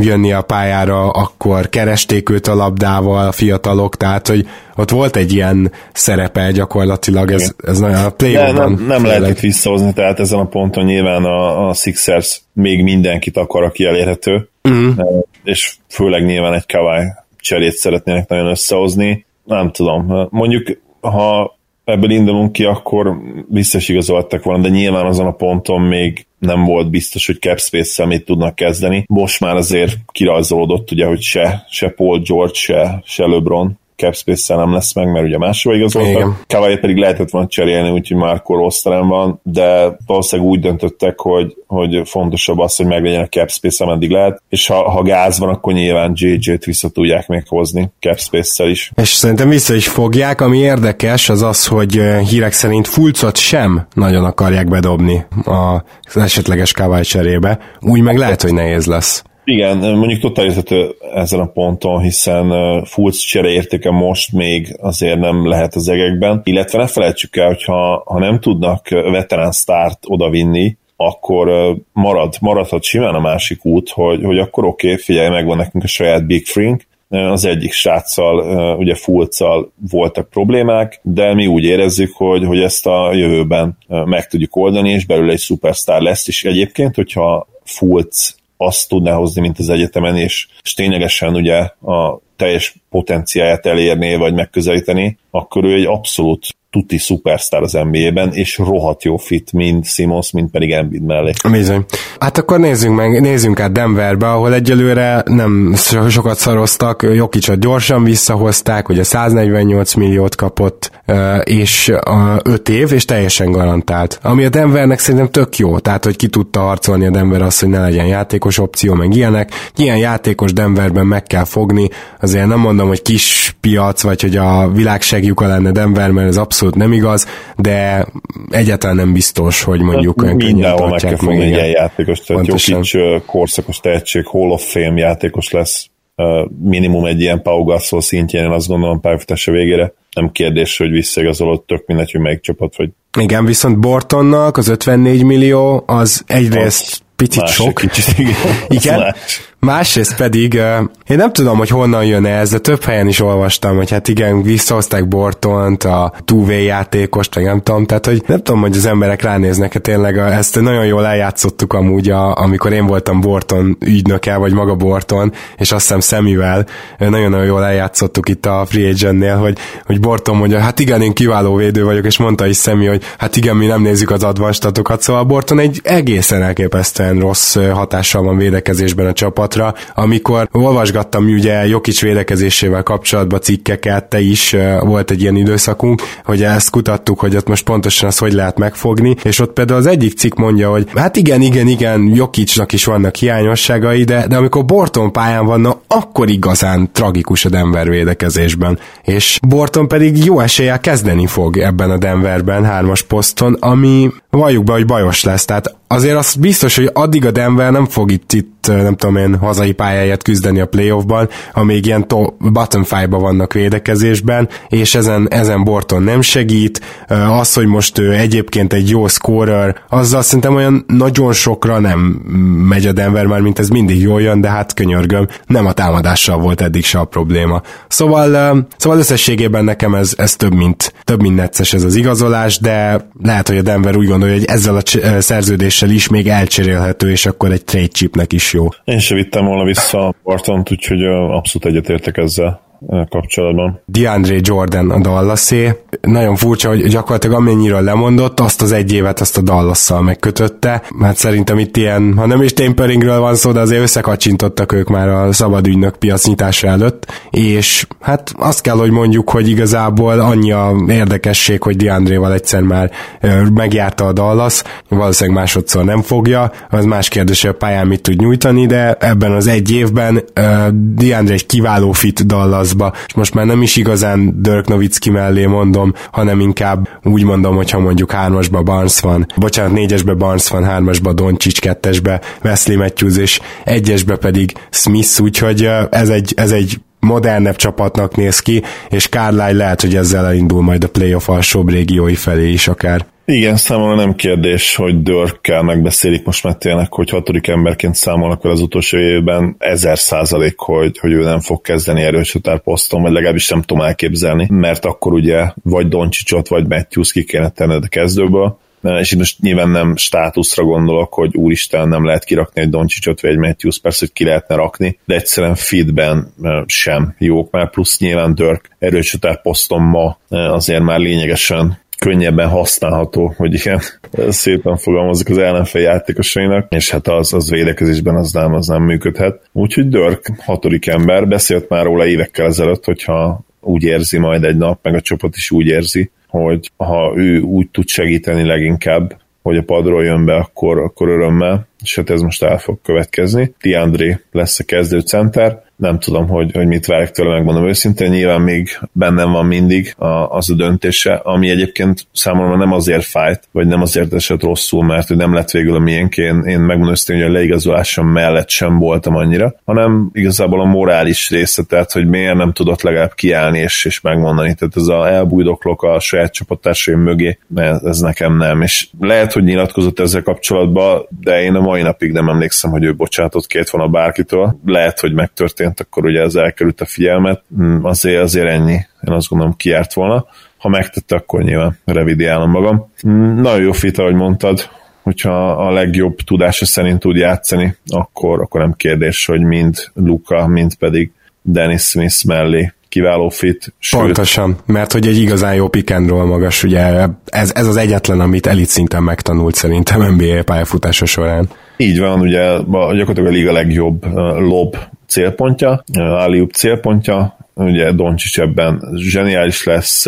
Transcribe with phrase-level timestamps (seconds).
[0.00, 4.48] jönni a pályára, akkor keresték őt a labdával a fiatalok, tehát hogy
[4.80, 9.28] ott volt egy ilyen szerepe gyakorlatilag, ez, ez nagyon a play nem, nem, nem lehet
[9.28, 14.48] itt visszahozni, tehát ezen a ponton nyilván a, a Sixers még mindenkit akar, aki elérhető,
[14.62, 15.22] uh-huh.
[15.44, 17.04] és főleg nyilván egy Kawai
[17.36, 19.26] cserét szeretnének nagyon összehozni.
[19.44, 23.16] Nem tudom, mondjuk ha ebből indulunk ki, akkor
[23.48, 28.06] biztos igazoltak volna, de nyilván azon a ponton még nem volt biztos, hogy cap space
[28.06, 29.04] mit tudnak kezdeni.
[29.08, 34.56] Most már azért kirajzolódott, ugye, hogy se, se Paul George, se, se LeBron cap space
[34.56, 36.44] nem lesz meg, mert ugye máshova igazoltak.
[36.46, 42.02] Kawai pedig lehetett volna cserélni, úgyhogy Marco rossz van, de valószínűleg úgy döntöttek, hogy, hogy
[42.04, 45.72] fontosabb az, hogy meglegyen a cap space, ameddig lehet, és ha, ha gáz van, akkor
[45.72, 48.92] nyilván JJ-t vissza tudják még hozni cap space is.
[48.96, 54.24] És szerintem vissza is fogják, ami érdekes, az az, hogy hírek szerint Fulcot sem nagyon
[54.24, 59.22] akarják bedobni az esetleges Kawai cserébe, úgy meg lehet, hogy nehéz lesz.
[59.50, 65.74] Igen, mondjuk totálértető ezen a ponton, hiszen Fulc csere értéke most még azért nem lehet
[65.74, 71.76] az egekben, illetve ne felejtsük el, hogy ha, ha nem tudnak veterán start odavinni, akkor
[71.92, 75.86] marad, maradhat simán a másik út, hogy, hogy akkor oké, okay, figyelj, megvan nekünk a
[75.86, 82.44] saját Big Frink, az egyik sráccal, ugye Fulccal voltak problémák, de mi úgy érezzük, hogy,
[82.44, 87.48] hogy ezt a jövőben meg tudjuk oldani, és belőle egy szupersztár lesz, és egyébként, hogyha
[87.64, 91.56] Fulc azt tudná hozni, mint az egyetemen, és, és ténylegesen ugye
[91.92, 98.58] a teljes potenciáját elérni, vagy megközelíteni, akkor ő egy abszolút tuti szupersztár az NBA-ben, és
[98.58, 101.32] rohadt jó fit, mind Simons, mind pedig Embiid mellé.
[101.50, 101.84] Bizony.
[102.20, 105.74] Hát akkor nézzünk meg, nézzünk át Denverbe, ahol egyelőre nem
[106.08, 110.90] sokat szaroztak, Jokicsot gyorsan visszahozták, ugye 148 milliót kapott,
[111.44, 111.92] és
[112.42, 114.18] 5 év, és teljesen garantált.
[114.22, 117.68] Ami a Denvernek szerintem tök jó, tehát hogy ki tudta harcolni a Denver azt, hogy
[117.68, 119.50] ne legyen játékos opció, meg ilyenek.
[119.76, 121.88] Ilyen játékos Denverben meg kell fogni,
[122.20, 126.36] azért nem mondom, hogy kis piac, vagy hogy a világ segjuka lenne Denver, mert ez
[126.36, 128.06] abszolút nem igaz, de
[128.50, 133.26] egyáltalán nem biztos, hogy mondjuk hát, mindenhol meg kell fogni egy ilyen játékos, tehát Jokic
[133.26, 135.90] korszakos tehetség, Hall of Fame játékos lesz,
[136.62, 139.92] minimum egy ilyen Pau Gasol szintjén, én azt gondolom pályafutása végére.
[140.12, 142.90] Nem kérdés, hogy visszaigazolott, tök mindegy, hogy melyik csapat vagy.
[143.18, 147.74] Igen, viszont Bortonnak az 54 millió az egyrészt az picit sok.
[147.74, 148.34] Kicsit, igen.
[148.68, 149.14] igen.
[149.60, 150.54] Másrészt pedig,
[151.08, 154.42] én nem tudom, hogy honnan jön ez, de több helyen is olvastam, hogy hát igen,
[154.42, 159.22] visszahozták Bortont, a 2 játékost, vagy nem tudom, tehát hogy nem tudom, hogy az emberek
[159.22, 164.52] ránéznek, hát tényleg ezt nagyon jól eljátszottuk amúgy, a, amikor én voltam Borton ügynöke, vagy
[164.52, 166.66] maga Borton, és azt hiszem Szemivel,
[166.98, 171.54] nagyon-nagyon jól eljátszottuk itt a Free Agent-nél, hogy, hogy Borton mondja, hát igen, én kiváló
[171.54, 175.24] védő vagyok, és mondta is Szemi, hogy hát igen, mi nem nézzük az advanstatokat, szóval
[175.24, 182.00] Borton egy egészen elképesztően rossz hatással van védekezésben a csapat, csapatra, amikor olvasgattam ugye Jokic
[182.00, 187.64] védekezésével kapcsolatban cikkeket, te is volt egy ilyen időszakunk, hogy ezt kutattuk, hogy ott most
[187.64, 191.40] pontosan az hogy lehet megfogni, és ott például az egyik cikk mondja, hogy hát igen,
[191.40, 197.44] igen, igen, Jokicnak is vannak hiányosságai, de, de amikor Borton pályán vannak, akkor igazán tragikus
[197.44, 198.78] a Denver védekezésben.
[199.02, 204.72] És Borton pedig jó eséllyel kezdeni fog ebben a Denverben, hármas poszton, ami valljuk be,
[204.72, 205.44] hogy bajos lesz.
[205.44, 209.38] Tehát azért az biztos, hogy addig a Denver nem fog itt, itt nem tudom én,
[209.38, 215.64] hazai pályáját küzdeni a playoffban, amíg ilyen to- bottom five-ba vannak védekezésben, és ezen, ezen
[215.64, 216.80] Borton nem segít.
[217.28, 221.98] Az, hogy most ő egyébként egy jó scorer, azzal szerintem olyan nagyon sokra nem
[222.68, 226.38] megy a Denver már, mint ez mindig jól jön, de hát könyörgöm, nem a támadással
[226.38, 227.62] volt eddig se a probléma.
[227.88, 233.08] Szóval, szóval összességében nekem ez, ez több, mint, több mint necces ez az igazolás, de
[233.22, 234.76] lehet, hogy a Denver úgy gondolja, hogy ezzel
[235.16, 238.66] a szerződéssel is még elcserélhető, és akkor egy trade chipnek is jó.
[238.84, 242.69] Én sem vittem volna vissza a Bartont, úgyhogy abszolút egyetértek ezzel
[243.08, 243.80] kapcsolatban.
[243.86, 245.72] DeAndre Jordan a Dallasé.
[246.00, 251.16] Nagyon furcsa, hogy gyakorlatilag amennyiről lemondott, azt az egy évet azt a Dallasszal megkötötte, mert
[251.16, 255.32] szerintem itt ilyen, ha nem is taperingről van szó, de azért összekacsintottak ők már a
[255.32, 261.62] szabad ügynök piacnyitása előtt, és hát azt kell, hogy mondjuk, hogy igazából annyi a érdekesség,
[261.62, 262.90] hogy DeAndre-val egyszer már
[263.54, 268.20] megjárta a Dallas, valószínűleg másodszor nem fogja, az más kérdés, hogy a pályán mit tud
[268.20, 270.24] nyújtani, de ebben az egy évben
[270.94, 275.46] DeAndre egy kiváló fit Dallas Dallasba, és most már nem is igazán Dirk Nowitzki mellé
[275.46, 281.12] mondom, hanem inkább úgy mondom, hogyha mondjuk hármasba Barnes van, bocsánat, négyesbe Barnes van, hármasba
[281.12, 288.16] Doncsics, kettesbe Wesley Matthews, és egyesbe pedig Smith, úgyhogy ez egy, ez egy modernebb csapatnak
[288.16, 292.68] néz ki, és Carlisle lehet, hogy ezzel elindul majd a playoff alsóbb régiói felé is
[292.68, 293.06] akár.
[293.24, 298.50] Igen, számomra nem kérdés, hogy Dörkkel megbeszélik most már tényleg, hogy hatodik emberként számolnak akkor
[298.50, 299.54] az utolsó évben.
[299.58, 304.46] Ezer százalék, hogy, hogy ő nem fog kezdeni erős poszton, vagy legalábbis nem tudom elképzelni,
[304.50, 309.68] mert akkor ugye vagy Doncsicsot, vagy Matthews ki kéne tenned a kezdőből, és most nyilván
[309.68, 314.12] nem státuszra gondolok, hogy úristen nem lehet kirakni egy Doncsicsot vagy egy Matthews, persze, hogy
[314.12, 316.34] ki lehetne rakni, de egyszerűen feedben
[316.66, 323.54] sem jók, mert plusz nyilván Dirk erőcsatár poszton ma azért már lényegesen könnyebben használható, hogy
[323.54, 323.80] igen,
[324.28, 329.48] szépen fogalmazik az ellenfél játékosainak, és hát az, az védekezésben az nem, az nem működhet.
[329.52, 334.78] Úgyhogy Dirk, hatodik ember, beszélt már róla évekkel ezelőtt, hogyha úgy érzi majd egy nap,
[334.82, 339.62] meg a csapat is úgy érzi, hogy ha ő úgy tud segíteni leginkább, hogy a
[339.62, 343.54] padról jön be, akkor, akkor örömmel, és hát ez most el fog következni.
[343.60, 348.40] Tiandré lesz a kezdő center, nem tudom, hogy, hogy mit várok tőle, megmondom őszintén, nyilván
[348.40, 353.66] még bennem van mindig a, az a döntése, ami egyébként számomra nem azért fájt, vagy
[353.66, 357.24] nem azért esett rosszul, mert hogy nem lett végül a miénk, én, én megmondom őszintén,
[357.24, 362.36] hogy a leigazolásom mellett sem voltam annyira, hanem igazából a morális része, tehát hogy miért
[362.36, 367.38] nem tudott legalább kiállni és, és megmondani, tehát ez a elbújdoklok a saját csapattársaim mögé,
[367.54, 372.12] ez, ez nekem nem, és lehet, hogy nyilatkozott ezzel kapcsolatban, de én a mai napig
[372.12, 376.34] nem emlékszem, hogy ő bocsátott két volna bárkitől, lehet, hogy megtörtént történt, akkor ugye ez
[376.34, 380.26] elkerült a figyelmet, mm, azért, azért ennyi, én azt gondolom kiárt volna.
[380.58, 382.90] Ha megtette, akkor nyilván revidiálom magam.
[383.08, 384.68] Mm, nagyon jó fit, ahogy mondtad,
[385.02, 390.74] hogyha a legjobb tudása szerint tud játszani, akkor, akkor nem kérdés, hogy mind Luka, mind
[390.74, 393.74] pedig Dennis Smith mellé kiváló fit.
[393.78, 397.76] Sőt, Pontosan, mert hogy egy igazán jó pick and roll magas, ugye ez, ez az
[397.76, 401.48] egyetlen, amit elit szinten megtanult szerintem NBA pályafutása során.
[401.76, 404.04] Így van, ugye gyakorlatilag a liga legjobb
[404.38, 404.76] lob
[405.06, 410.06] célpontja, Aliup célpontja, ugye Doncsics ebben zseniális lesz,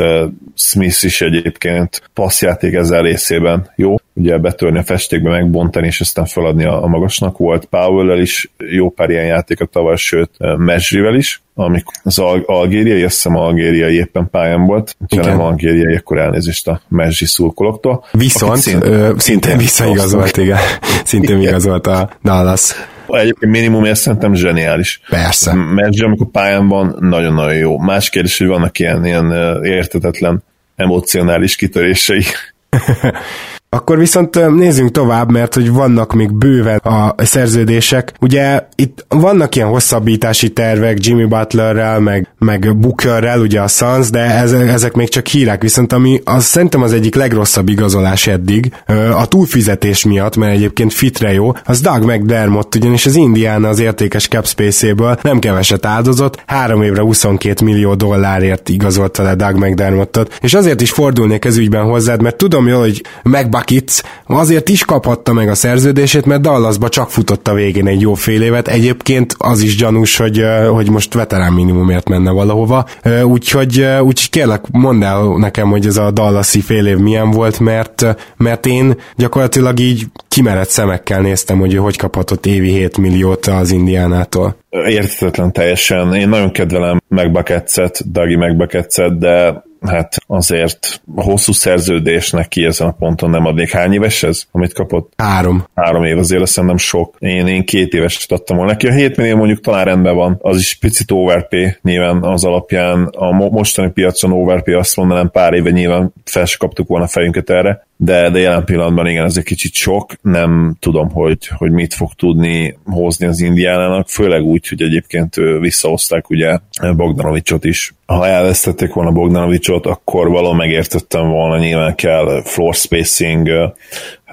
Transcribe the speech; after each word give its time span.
Smith 0.54 1.04
is 1.04 1.20
egyébként 1.20 2.02
passzjáték 2.14 2.74
ezzel 2.74 3.02
részében 3.02 3.70
jó, 3.76 3.94
ugye 4.14 4.38
betörni 4.38 4.78
a 4.78 4.82
festékbe, 4.82 5.30
megbontani, 5.30 5.86
és 5.86 6.00
aztán 6.00 6.24
feladni 6.24 6.64
a, 6.64 6.82
a 6.82 6.86
magasnak 6.86 7.38
volt. 7.38 7.64
powell 7.64 8.18
is 8.18 8.50
jó 8.58 8.90
pár 8.90 9.10
ilyen 9.10 9.26
játéka 9.26 9.64
tavaly, 9.64 9.96
sőt 9.96 10.30
Mesrivel 10.56 11.14
is, 11.14 11.42
amikor 11.54 11.94
az 12.02 12.18
al- 12.18 12.44
algériai, 12.46 13.02
azt 13.02 13.14
hiszem 13.14 13.36
algériai 13.36 13.94
éppen 13.94 14.28
pályán 14.30 14.66
volt, 14.66 14.96
ha 15.16 15.24
nem 15.24 15.40
algériai, 15.40 15.94
akkor 15.94 16.18
elnézést 16.18 16.68
a 16.68 16.80
Messi 16.88 17.26
szurkolóktól. 17.26 18.04
Viszont 18.12 18.56
szint, 18.56 18.84
ö, 18.84 19.12
szintén 19.16 19.56
visszaigazolt, 19.56 20.36
igen. 20.36 20.58
Szintén 21.04 21.40
igazolt 21.40 21.86
a 21.86 22.10
Dallas. 22.22 22.74
Egyébként 23.20 23.52
minimum 23.52 23.84
ezt 23.84 24.02
szerintem 24.02 24.34
zseniális. 24.34 25.00
Persze. 25.08 25.54
Mert 25.54 26.00
amikor 26.00 26.30
pályán 26.30 26.68
van, 26.68 26.96
nagyon-nagyon 27.00 27.56
jó. 27.56 27.78
Más 27.78 28.10
kérdés, 28.10 28.38
hogy 28.38 28.46
vannak 28.46 28.78
ilyen, 28.78 29.04
ilyen 29.04 29.32
értetetlen 29.64 30.42
emocionális 30.76 31.56
kitörései. 31.56 32.22
Akkor 33.74 33.98
viszont 33.98 34.54
nézzünk 34.54 34.90
tovább, 34.90 35.30
mert 35.30 35.54
hogy 35.54 35.70
vannak 35.70 36.12
még 36.12 36.32
bőven 36.32 36.76
a 36.76 37.14
szerződések. 37.24 38.12
Ugye 38.20 38.66
itt 38.74 39.04
vannak 39.08 39.56
ilyen 39.56 39.68
hosszabbítási 39.68 40.52
tervek 40.52 41.06
Jimmy 41.06 41.24
Butlerrel, 41.24 42.00
meg, 42.00 42.28
meg 42.38 42.76
Bookerrel, 42.76 43.40
ugye 43.40 43.60
a 43.60 43.68
Suns, 43.68 44.10
de 44.10 44.20
ezek 44.50 44.92
még 44.92 45.08
csak 45.08 45.26
hírek, 45.26 45.62
viszont 45.62 45.92
ami 45.92 46.20
az 46.24 46.44
szerintem 46.44 46.82
az 46.82 46.92
egyik 46.92 47.14
legrosszabb 47.14 47.68
igazolás 47.68 48.26
eddig, 48.26 48.72
a 49.16 49.26
túlfizetés 49.26 50.04
miatt, 50.04 50.36
mert 50.36 50.54
egyébként 50.54 50.92
fitre 50.92 51.32
jó, 51.32 51.52
az 51.64 51.80
Doug 51.80 52.04
McDermott, 52.04 52.74
ugyanis 52.74 53.06
az 53.06 53.14
Indiana 53.14 53.68
az 53.68 53.80
értékes 53.80 54.28
cap 54.28 54.46
space-éből 54.46 55.18
nem 55.22 55.38
keveset 55.38 55.86
áldozott, 55.86 56.42
három 56.46 56.82
évre 56.82 57.00
22 57.00 57.64
millió 57.64 57.94
dollárért 57.94 58.68
igazolta 58.68 59.22
le 59.22 59.34
Doug 59.34 59.56
McDermottot, 59.56 60.38
és 60.40 60.54
azért 60.54 60.80
is 60.80 60.90
fordulnék 60.90 61.44
ez 61.44 61.56
ügyben 61.56 61.84
hozzád, 61.84 62.22
mert 62.22 62.36
tudom 62.36 62.68
jól, 62.68 62.80
hogy 62.80 63.02
megba 63.22 63.60
Buckets 63.62 64.02
azért 64.26 64.68
is 64.68 64.84
kaphatta 64.84 65.32
meg 65.32 65.48
a 65.48 65.54
szerződését, 65.54 66.26
mert 66.26 66.40
Dallasba 66.40 66.88
csak 66.88 67.10
futott 67.10 67.48
a 67.48 67.54
végén 67.54 67.86
egy 67.86 68.00
jó 68.00 68.14
fél 68.14 68.42
évet. 68.42 68.68
Egyébként 68.68 69.34
az 69.38 69.60
is 69.60 69.76
gyanús, 69.76 70.16
hogy, 70.16 70.44
hogy 70.68 70.90
most 70.90 71.14
veterán 71.14 71.52
minimumért 71.52 72.08
menne 72.08 72.30
valahova. 72.30 72.86
Úgyhogy, 73.22 73.86
úgyhogy 74.00 74.30
kérlek, 74.30 74.64
mondd 74.70 75.02
el 75.02 75.34
nekem, 75.36 75.70
hogy 75.70 75.86
ez 75.86 75.96
a 75.96 76.10
Dallasi 76.10 76.60
fél 76.60 76.86
év 76.86 76.96
milyen 76.96 77.30
volt, 77.30 77.58
mert, 77.58 78.16
mert 78.36 78.66
én 78.66 78.94
gyakorlatilag 79.16 79.80
így 79.80 80.06
kimerett 80.28 80.68
szemekkel 80.68 81.20
néztem, 81.20 81.58
hogy 81.58 81.74
ő 81.74 81.76
hogy 81.76 81.96
kaphatott 81.96 82.46
évi 82.46 82.72
7 82.72 82.98
milliót 82.98 83.46
az 83.46 83.70
Indiánától. 83.70 84.56
Értetetlen 84.70 85.52
teljesen. 85.52 86.14
Én 86.14 86.28
nagyon 86.28 86.52
kedvelem 86.52 87.00
megbaketszet, 87.08 88.12
Dagi 88.12 88.36
megbaketszet, 88.36 89.18
de 89.18 89.62
hát 89.86 90.16
azért 90.26 91.02
a 91.14 91.22
hosszú 91.22 91.52
szerződés 91.52 92.30
neki 92.30 92.64
ezen 92.64 92.86
a 92.86 92.92
ponton 92.92 93.30
nem 93.30 93.46
adnék. 93.46 93.70
Hány 93.70 93.92
éves 93.92 94.22
ez, 94.22 94.44
amit 94.50 94.72
kapott? 94.72 95.12
Három. 95.16 95.64
Három 95.74 96.04
év, 96.04 96.18
azért 96.18 96.56
nem 96.56 96.76
sok. 96.76 97.16
Én, 97.18 97.46
én 97.46 97.64
két 97.64 97.92
éves 97.92 98.26
adtam 98.28 98.56
volna 98.56 98.72
neki. 98.72 98.86
A 98.86 98.92
7 98.92 99.16
millió 99.16 99.36
mondjuk 99.36 99.60
talán 99.60 99.84
rendben 99.84 100.14
van, 100.14 100.38
az 100.40 100.58
is 100.58 100.74
picit 100.74 101.10
overpay 101.10 101.76
nyilván 101.82 102.22
az 102.22 102.44
alapján. 102.44 103.04
A 103.04 103.32
mostani 103.32 103.90
piacon 103.90 104.32
overpay 104.32 104.74
azt 104.74 104.96
mondanám 104.96 105.30
pár 105.30 105.52
éve 105.52 105.70
nyilván 105.70 106.12
fel 106.24 106.44
se 106.44 106.56
kaptuk 106.58 106.88
volna 106.88 107.06
fejünket 107.06 107.50
erre, 107.50 107.86
de, 107.96 108.30
de 108.30 108.38
jelen 108.38 108.64
pillanatban 108.64 109.06
igen, 109.06 109.24
ez 109.24 109.36
egy 109.36 109.44
kicsit 109.44 109.72
sok, 109.72 110.12
nem 110.22 110.76
tudom, 110.80 111.10
hogy, 111.10 111.46
hogy 111.56 111.70
mit 111.70 111.94
fog 111.94 112.12
tudni 112.12 112.78
hozni 112.84 113.26
az 113.26 113.40
indiánának, 113.40 114.08
főleg 114.08 114.42
úgy, 114.42 114.68
hogy 114.68 114.82
egyébként 114.82 115.34
visszahozták 115.60 116.30
ugye 116.30 116.58
Bogdanovicsot 116.96 117.64
is. 117.64 117.94
Ha 118.16 118.26
elvesztették 118.26 118.92
volna 118.92 119.10
Bogdanovicsot, 119.10 119.86
akkor 119.86 120.28
való 120.28 120.52
megértettem 120.52 121.28
volna, 121.28 121.58
nyilván 121.58 121.94
kell 121.94 122.42
floor 122.44 122.74
spacing, 122.74 123.48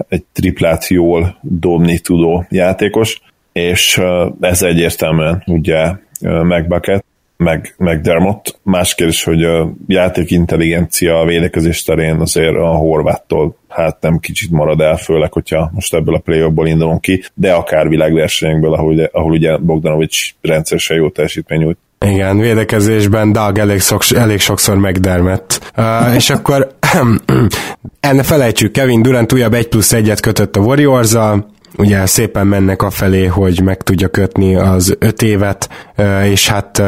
egy 0.08 0.24
triplát 0.32 0.88
jól 0.88 1.38
dobni 1.42 1.98
tudó 1.98 2.44
játékos, 2.48 3.20
és 3.52 4.00
ez 4.40 4.62
egyértelműen 4.62 5.42
ugye 5.46 5.92
McBucket, 6.20 7.04
meg, 7.36 7.74
meg 7.78 8.00
Dermot. 8.00 8.58
Más 8.62 8.94
kérdés, 8.94 9.24
hogy 9.24 9.44
a 9.44 9.72
játékintelligencia 9.86 11.20
a 11.20 11.24
védekezés 11.24 11.82
terén 11.82 12.20
azért 12.20 12.56
a 12.56 12.66
Horváttól 12.66 13.56
hát 13.68 14.00
nem 14.00 14.18
kicsit 14.18 14.50
marad 14.50 14.80
el, 14.80 14.96
főleg, 14.96 15.32
hogyha 15.32 15.70
most 15.74 15.94
ebből 15.94 16.14
a 16.14 16.18
play 16.18 16.70
indulunk 16.70 17.00
ki, 17.00 17.22
de 17.34 17.52
akár 17.52 17.88
világversenyekből, 17.88 18.72
ahol, 18.72 19.00
ahol 19.12 19.32
ugye 19.32 19.56
Bogdanovics 19.56 20.34
rendszeresen 20.40 20.96
jó 20.96 21.10
teljesítmény 21.10 21.60
nyújt. 21.60 21.78
Igen, 22.06 22.38
védekezésben 22.38 23.32
Doug 23.32 23.58
elég, 23.58 23.80
szok, 23.80 24.02
elég 24.14 24.40
sokszor 24.40 24.76
megdermett. 24.76 25.72
Uh, 25.76 26.14
és 26.14 26.30
akkor 26.30 26.74
enne 28.00 28.22
felejtsük, 28.22 28.72
Kevin 28.72 29.02
Durant 29.02 29.32
újabb 29.32 29.54
1 29.54 29.68
plusz 29.68 29.92
1-et 29.94 30.18
kötött 30.20 30.56
a 30.56 30.60
warriors 30.60 31.14
ugye 31.76 32.06
szépen 32.06 32.46
mennek 32.46 32.82
a 32.82 32.90
felé, 32.90 33.26
hogy 33.26 33.60
meg 33.62 33.82
tudja 33.82 34.08
kötni 34.08 34.56
az 34.56 34.96
öt 34.98 35.22
évet, 35.22 35.68
és 36.24 36.48
hát 36.48 36.78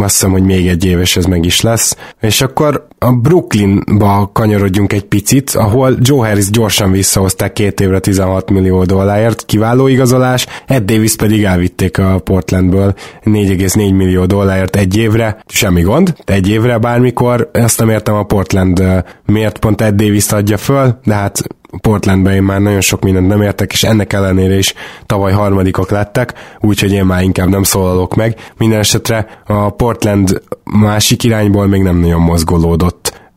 azt 0.00 0.12
hiszem, 0.12 0.30
hogy 0.30 0.42
még 0.42 0.68
egy 0.68 0.84
éves 0.84 1.16
ez 1.16 1.24
meg 1.24 1.44
is 1.44 1.60
lesz. 1.60 1.96
És 2.20 2.40
akkor 2.40 2.86
a 3.02 3.12
Brooklynba 3.12 4.30
kanyarodjunk 4.32 4.92
egy 4.92 5.04
picit, 5.04 5.50
ahol 5.50 5.96
Joe 6.00 6.28
Harris 6.28 6.50
gyorsan 6.50 6.90
visszahozták 6.90 7.52
két 7.52 7.80
évre 7.80 7.98
16 7.98 8.50
millió 8.50 8.84
dollárért, 8.84 9.44
kiváló 9.44 9.86
igazolás, 9.86 10.46
Ed 10.66 10.82
Davis 10.82 11.16
pedig 11.16 11.44
elvitték 11.44 11.98
a 11.98 12.18
Portlandből 12.18 12.94
4,4 13.24 13.74
millió 13.96 14.24
dollárért 14.24 14.76
egy 14.76 14.96
évre, 14.96 15.42
semmi 15.46 15.82
gond, 15.82 16.14
egy 16.24 16.48
évre 16.48 16.78
bármikor, 16.78 17.50
ezt 17.52 17.78
nem 17.78 17.88
értem 17.88 18.14
a 18.14 18.22
Portland 18.22 18.82
miért 19.26 19.58
pont 19.58 19.80
Ed 19.80 19.94
Davis 19.94 20.30
adja 20.30 20.56
föl, 20.56 20.98
de 21.04 21.14
hát 21.14 21.42
Portlandben 21.80 22.34
én 22.34 22.42
már 22.42 22.60
nagyon 22.60 22.80
sok 22.80 23.02
mindent 23.02 23.28
nem 23.28 23.42
értek, 23.42 23.72
és 23.72 23.82
ennek 23.82 24.12
ellenére 24.12 24.58
is 24.58 24.74
tavaly 25.06 25.32
harmadikok 25.32 25.90
lettek, 25.90 26.34
úgyhogy 26.60 26.92
én 26.92 27.04
már 27.04 27.22
inkább 27.22 27.48
nem 27.48 27.62
szólalok 27.62 28.14
meg. 28.14 28.36
Minden 28.56 28.78
esetre 28.78 29.26
a 29.46 29.70
Portland 29.70 30.42
másik 30.64 31.22
irányból 31.22 31.66
még 31.66 31.82
nem 31.82 31.96
nagyon 31.96 32.20
mozgolódott. 32.20 32.91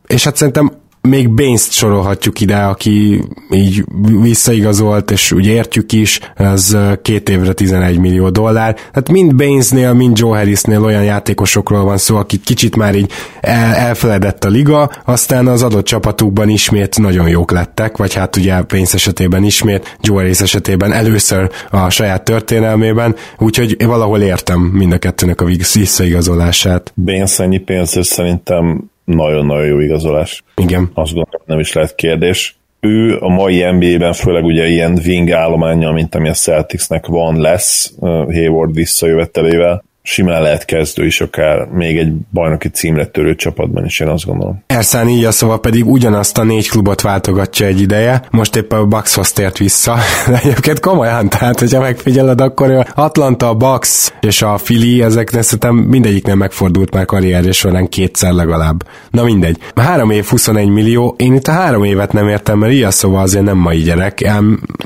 És 0.06 0.24
hát 0.24 0.36
szerintem 0.36 0.70
még 1.06 1.30
Baines-t 1.30 1.72
sorolhatjuk 1.72 2.40
ide, 2.40 2.56
aki 2.56 3.24
így 3.50 3.84
visszaigazolt, 4.20 5.10
és 5.10 5.32
úgy 5.32 5.46
értjük 5.46 5.92
is, 5.92 6.20
ez 6.34 6.76
két 7.02 7.28
évre 7.28 7.52
11 7.52 7.98
millió 7.98 8.28
dollár. 8.28 8.74
Tehát 8.74 9.10
mind 9.10 9.34
Bainesnél, 9.34 9.92
mind 9.92 10.18
Joe 10.18 10.36
Harrisnél 10.36 10.84
olyan 10.84 11.04
játékosokról 11.04 11.84
van 11.84 11.96
szó, 11.96 12.16
akik 12.16 12.42
kicsit 12.42 12.76
már 12.76 12.94
így 12.94 13.12
el, 13.40 13.74
elfeledett 13.74 14.44
a 14.44 14.48
liga, 14.48 14.90
aztán 15.04 15.46
az 15.46 15.62
adott 15.62 15.84
csapatukban 15.84 16.48
ismét 16.48 16.98
nagyon 16.98 17.28
jók 17.28 17.50
lettek, 17.50 17.96
vagy 17.96 18.14
hát 18.14 18.36
ugye 18.36 18.62
Baines 18.62 18.94
esetében 18.94 19.44
ismét, 19.44 19.96
Joe 20.00 20.16
Harris 20.16 20.40
esetében 20.40 20.92
először 20.92 21.50
a 21.70 21.90
saját 21.90 22.24
történelmében, 22.24 23.14
úgyhogy 23.38 23.84
valahol 23.84 24.20
értem 24.20 24.60
mind 24.60 24.92
a 24.92 24.98
kettőnek 24.98 25.40
a 25.40 25.44
visszaigazolását. 25.74 26.92
Baines 26.96 27.38
ennyi 27.38 27.58
pénz, 27.58 28.06
szerintem 28.06 28.94
nagyon-nagyon 29.06 29.66
jó 29.66 29.78
igazolás. 29.78 30.44
Igen. 30.56 30.90
Azt 30.94 31.14
gondolom, 31.14 31.42
nem 31.46 31.58
is 31.58 31.72
lehet 31.72 31.94
kérdés. 31.94 32.56
Ő 32.80 33.18
a 33.18 33.28
mai 33.28 33.70
NBA-ben 33.70 34.12
főleg 34.12 34.44
ugye 34.44 34.66
ilyen 34.66 35.00
wing 35.04 35.30
állománya, 35.30 35.92
mint 35.92 36.14
ami 36.14 36.28
a 36.28 36.32
Celticsnek 36.32 37.06
van, 37.06 37.40
lesz 37.40 37.94
Hayward 38.00 38.74
visszajövetelével, 38.74 39.84
simán 40.06 40.42
lehet 40.42 40.64
kezdő 40.64 41.06
is, 41.06 41.20
akár 41.20 41.68
még 41.72 41.98
egy 41.98 42.12
bajnoki 42.32 42.68
címre 42.68 43.06
törő 43.06 43.34
csapatban 43.34 43.84
is, 43.84 44.00
én 44.00 44.08
azt 44.08 44.24
gondolom. 44.24 44.62
Erszán 44.66 45.08
így 45.08 45.24
a 45.24 45.30
szóval 45.30 45.60
pedig 45.60 45.86
ugyanazt 45.86 46.38
a 46.38 46.44
négy 46.44 46.68
klubot 46.68 47.00
váltogatja 47.00 47.66
egy 47.66 47.80
ideje, 47.80 48.22
most 48.30 48.56
éppen 48.56 48.78
a 48.78 48.84
Buckshoz 48.84 49.32
tért 49.32 49.58
vissza, 49.58 49.96
de 50.30 50.38
egyébként 50.42 50.80
komolyan, 50.80 51.28
tehát 51.28 51.58
hogyha 51.58 51.80
megfigyeled, 51.80 52.40
akkor 52.40 52.86
Atlanta, 52.94 53.48
a 53.48 53.54
Bucks 53.54 54.12
és 54.20 54.42
a 54.42 54.54
Philly, 54.62 55.02
ezek 55.02 55.28
szerintem 55.28 55.74
mindegyik 55.74 56.26
nem 56.26 56.38
megfordult 56.38 56.94
már 56.94 57.04
karrierje 57.04 57.52
során 57.52 57.88
kétszer 57.88 58.32
legalább. 58.32 58.86
Na 59.10 59.22
mindegy. 59.22 59.58
Három 59.74 60.10
év 60.10 60.24
21 60.24 60.68
millió, 60.68 61.14
én 61.18 61.34
itt 61.34 61.46
a 61.46 61.52
három 61.52 61.84
évet 61.84 62.12
nem 62.12 62.28
értem, 62.28 62.58
mert 62.58 62.72
ilyen 62.72 62.90
szóval 62.90 63.22
azért 63.22 63.44
nem 63.44 63.56
mai 63.56 63.78
gyerek. 63.78 64.20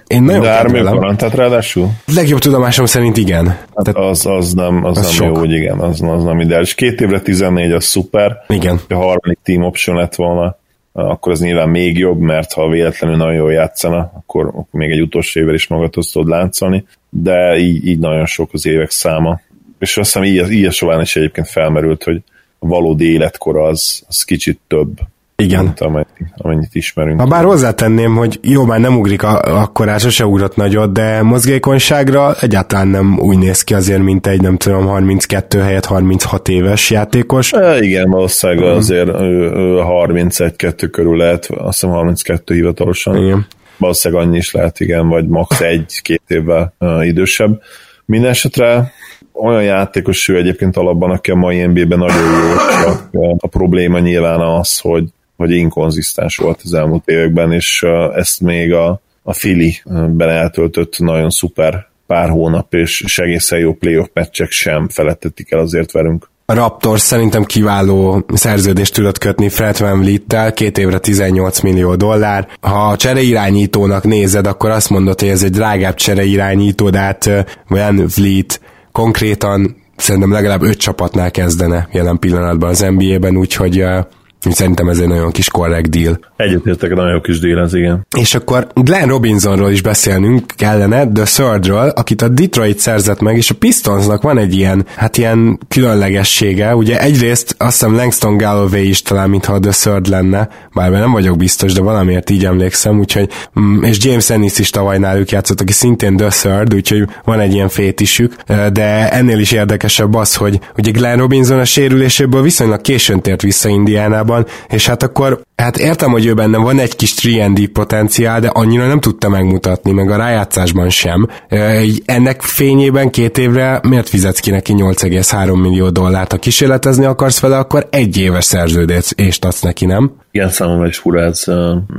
Én 0.07 0.23
nagyon 0.23 0.43
De 0.43 0.51
három 0.51 0.75
év 0.75 0.85
tehát 1.17 1.35
ráadásul? 1.35 1.89
Legjobb 2.15 2.41
tudomásom 2.41 2.87
szerint 2.87 3.17
igen. 3.17 3.47
Hát 3.47 3.85
tehát 3.85 4.11
az, 4.11 4.27
az 4.27 4.53
nem, 4.53 4.85
az, 4.85 4.99
az 4.99 5.10
nem 5.19 5.27
sok. 5.27 5.35
jó, 5.35 5.41
hogy 5.41 5.53
igen, 5.53 5.79
az, 5.79 6.03
az 6.03 6.25
nem 6.25 6.41
ideális. 6.41 6.75
Két 6.75 7.01
évre 7.01 7.21
14 7.21 7.73
az 7.73 7.85
szuper. 7.85 8.45
Igen. 8.49 8.81
Ha 8.89 8.95
a 8.95 8.99
harmadik 8.99 9.39
team 9.43 9.63
option 9.63 9.97
lett 9.97 10.15
volna, 10.15 10.59
akkor 10.93 11.33
az 11.33 11.41
nyilván 11.41 11.69
még 11.69 11.99
jobb, 11.99 12.19
mert 12.19 12.53
ha 12.53 12.69
véletlenül 12.69 13.17
nagyon 13.17 13.35
jól 13.35 13.53
játszana, 13.53 14.13
akkor, 14.15 14.53
még 14.71 14.91
egy 14.91 15.01
utolsó 15.01 15.41
évvel 15.41 15.55
is 15.55 15.67
magadhoz 15.67 16.11
tudod 16.11 16.29
láncolni, 16.29 16.85
de 17.09 17.59
így, 17.59 17.87
így 17.87 17.99
nagyon 17.99 18.27
sok 18.27 18.49
az 18.53 18.67
évek 18.67 18.91
száma. 18.91 19.41
És 19.79 19.97
azt 19.97 20.13
hiszem 20.13 20.29
így, 20.29 20.51
így 20.51 20.65
a 20.65 21.01
is 21.01 21.17
egyébként 21.17 21.49
felmerült, 21.49 22.03
hogy 22.03 22.23
a 22.59 22.67
valódi 22.67 23.13
életkor 23.13 23.59
az, 23.59 24.03
az 24.09 24.23
kicsit 24.23 24.61
több, 24.67 25.01
igen. 25.41 25.65
Mint 25.65 25.81
amennyit, 25.81 26.33
amennyit 26.37 26.75
ismerünk. 26.75 27.21
Ha 27.21 27.27
bár 27.27 27.45
hozzátenném, 27.45 28.17
hogy 28.17 28.39
jó, 28.43 28.65
már 28.65 28.81
nem 28.81 28.97
ugrik 28.97 29.23
a, 29.23 29.41
akkor 29.41 30.01
se 30.01 30.27
ugrott 30.27 30.57
nagyot, 30.57 30.93
de 30.93 31.23
mozgékonyságra 31.23 32.35
egyáltalán 32.41 32.89
nem 32.89 33.19
úgy 33.19 33.39
néz 33.39 33.63
ki 33.63 33.75
azért, 33.75 34.03
mint 34.03 34.27
egy 34.27 34.41
nem 34.41 34.57
tudom, 34.57 34.87
32 34.87 35.59
helyett 35.59 35.85
36 35.85 36.49
éves 36.49 36.91
játékos. 36.91 37.53
E, 37.53 37.83
igen, 37.83 38.11
valószínűleg 38.11 38.63
uh-huh. 38.63 38.79
azért 38.79 39.09
ő, 39.09 39.53
ő 39.55 39.81
31-2 39.85 40.89
körül 40.91 41.17
lehet, 41.17 41.47
azt 41.47 41.81
hiszem 41.81 41.91
32 41.91 42.55
hivatalosan. 42.55 43.17
Igen. 43.17 43.47
Valószínűleg 43.77 44.25
annyi 44.25 44.37
is 44.37 44.53
lehet, 44.53 44.81
igen, 44.81 45.09
vagy 45.09 45.29
max. 45.29 45.61
egy-két 45.61 46.23
évvel 46.27 46.75
uh, 46.79 47.07
idősebb. 47.07 47.61
Mindenesetre 48.05 48.93
olyan 49.33 49.63
játékos 49.63 50.29
ő 50.29 50.37
egyébként 50.37 50.77
alapban, 50.77 51.11
aki 51.11 51.31
a 51.31 51.35
mai 51.35 51.67
NBA-ben 51.67 51.99
nagyon 51.99 52.17
jó, 52.17 52.57
csak 52.83 53.09
a 53.39 53.47
probléma 53.47 53.99
nyilván 53.99 54.41
az, 54.41 54.79
hogy 54.79 55.05
hogy 55.41 55.51
inkonzisztens 55.51 56.37
volt 56.37 56.61
az 56.65 56.75
elmúlt 56.75 57.09
években, 57.09 57.53
és 57.53 57.85
ezt 58.15 58.41
még 58.41 58.73
a, 58.73 59.01
a 59.23 59.33
Fili-ben 59.33 60.29
eltöltött 60.29 60.99
nagyon 60.99 61.31
szuper 61.31 61.87
pár 62.07 62.29
hónap, 62.29 62.75
és, 62.75 63.19
egészen 63.19 63.59
jó 63.59 63.73
playoff 63.73 64.07
meccsek 64.13 64.51
sem 64.51 64.89
felettetik 64.89 65.53
el 65.53 65.59
azért 65.59 65.93
velünk. 65.93 66.31
A 66.47 66.55
Raptors 66.55 67.01
szerintem 67.01 67.45
kiváló 67.45 68.25
szerződést 68.33 68.95
tudott 68.95 69.19
kötni 69.19 69.49
Fred 69.49 69.79
Van 69.79 70.01
Vliet-tel, 70.01 70.53
két 70.53 70.79
évre 70.79 70.99
18 70.99 71.61
millió 71.61 71.95
dollár. 71.95 72.49
Ha 72.61 72.89
a 72.89 72.97
csereirányítónak 72.97 74.05
nézed, 74.05 74.47
akkor 74.47 74.71
azt 74.71 74.91
mondod, 74.91 75.21
hogy 75.21 75.29
ez 75.29 75.43
egy 75.43 75.51
drágább 75.51 75.95
csereirányító, 75.95 76.91
de 76.91 76.99
hát 76.99 77.31
Van 77.69 78.07
Vliet 78.17 78.61
konkrétan 78.93 79.77
szerintem 79.97 80.33
legalább 80.33 80.63
öt 80.63 80.79
csapatnál 80.79 81.31
kezdene 81.31 81.89
jelen 81.93 82.19
pillanatban 82.19 82.69
az 82.69 82.81
NBA-ben, 82.81 83.37
úgyhogy 83.37 83.85
Szerintem 84.49 84.89
ez 84.89 84.99
egy 84.99 85.09
nagyon 85.09 85.31
kis 85.31 85.49
korrekt 85.49 85.91
deal. 85.91 86.19
Egyetértek, 86.37 86.95
nagyon 86.95 87.23
kis 87.23 87.39
deal 87.39 87.61
ez, 87.61 87.75
igen. 87.75 88.07
És 88.17 88.35
akkor 88.35 88.67
Glenn 88.75 89.09
Robinsonról 89.09 89.71
is 89.71 89.83
beszélnünk 89.83 90.45
kellene, 90.57 91.07
The 91.13 91.25
Thirdről, 91.25 91.89
akit 91.89 92.23
a 92.23 92.29
Detroit 92.29 92.79
szerzett 92.79 93.21
meg, 93.21 93.37
és 93.37 93.51
a 93.51 93.55
Pistonsnak 93.55 94.23
van 94.23 94.39
egy 94.39 94.55
ilyen, 94.55 94.87
hát 94.97 95.17
ilyen 95.17 95.59
különlegessége. 95.69 96.75
Ugye 96.75 97.01
egyrészt 97.01 97.55
azt 97.59 97.73
hiszem 97.73 97.95
Langston 97.95 98.37
Galloway 98.37 98.89
is 98.89 99.03
talán, 99.03 99.31
mintha 99.31 99.55
a 99.55 99.59
The 99.59 99.71
Third 99.71 100.07
lenne, 100.07 100.49
bár 100.75 100.91
nem 100.91 101.13
vagyok 101.13 101.37
biztos, 101.37 101.73
de 101.73 101.81
valamiért 101.81 102.31
így 102.31 102.45
emlékszem, 102.45 102.99
úgyhogy, 102.99 103.29
mm, 103.61 103.83
és 103.83 104.05
James 104.05 104.31
Ennis 104.31 104.59
is 104.59 104.71
tavaly 104.71 104.99
náluk 104.99 105.31
játszott, 105.31 105.61
aki 105.61 105.73
szintén 105.73 106.17
The 106.17 106.29
Third, 106.29 106.75
úgyhogy 106.75 107.05
van 107.25 107.41
egy 107.41 107.53
ilyen 107.53 107.69
fétisük, 107.69 108.35
de 108.47 109.11
ennél 109.11 109.39
is 109.39 109.53
érdekesebb 109.53 110.15
az, 110.15 110.35
hogy 110.35 110.61
ugye 110.77 110.91
Glenn 110.91 111.19
Robinson 111.19 111.59
a 111.59 111.65
sérüléséből 111.65 112.43
viszonylag 112.43 112.81
későn 112.81 113.21
tért 113.21 113.43
vissza 113.43 113.69
Indiánába, 113.69 114.30
ligában, 114.31 114.47
és 114.69 114.87
hát 114.87 115.03
akkor 115.03 115.41
Hát 115.61 115.77
értem, 115.79 116.11
hogy 116.11 116.27
ő 116.27 116.35
benne 116.35 116.59
van 116.59 116.79
egy 116.79 116.97
kis 116.97 117.39
3 117.39 117.55
potenciál, 117.73 118.41
de 118.41 118.49
annyira 118.49 118.87
nem 118.87 119.01
tudta 119.01 119.29
megmutatni, 119.29 119.93
meg 119.93 120.11
a 120.11 120.17
rájátszásban 120.17 120.89
sem. 120.89 121.29
Ennek 122.05 122.43
fényében 122.43 123.11
két 123.11 123.39
évre 123.39 123.81
miért 123.83 124.09
fizetsz 124.09 124.41
ki 124.41 124.51
neki 124.51 124.75
8,3 124.77 125.61
millió 125.61 125.89
dollárt? 125.89 126.31
Ha 126.31 126.39
kísérletezni 126.39 127.05
akarsz 127.05 127.41
vele, 127.41 127.59
akkor 127.59 127.89
egy 127.91 128.19
éves 128.19 128.45
szerződést 128.45 129.45
adsz 129.45 129.61
neki, 129.61 129.87
nem? 129.87 130.13
Igen, 130.31 130.49
számomra 130.49 130.87
is 130.87 130.99
fura, 130.99 131.23
ez 131.23 131.45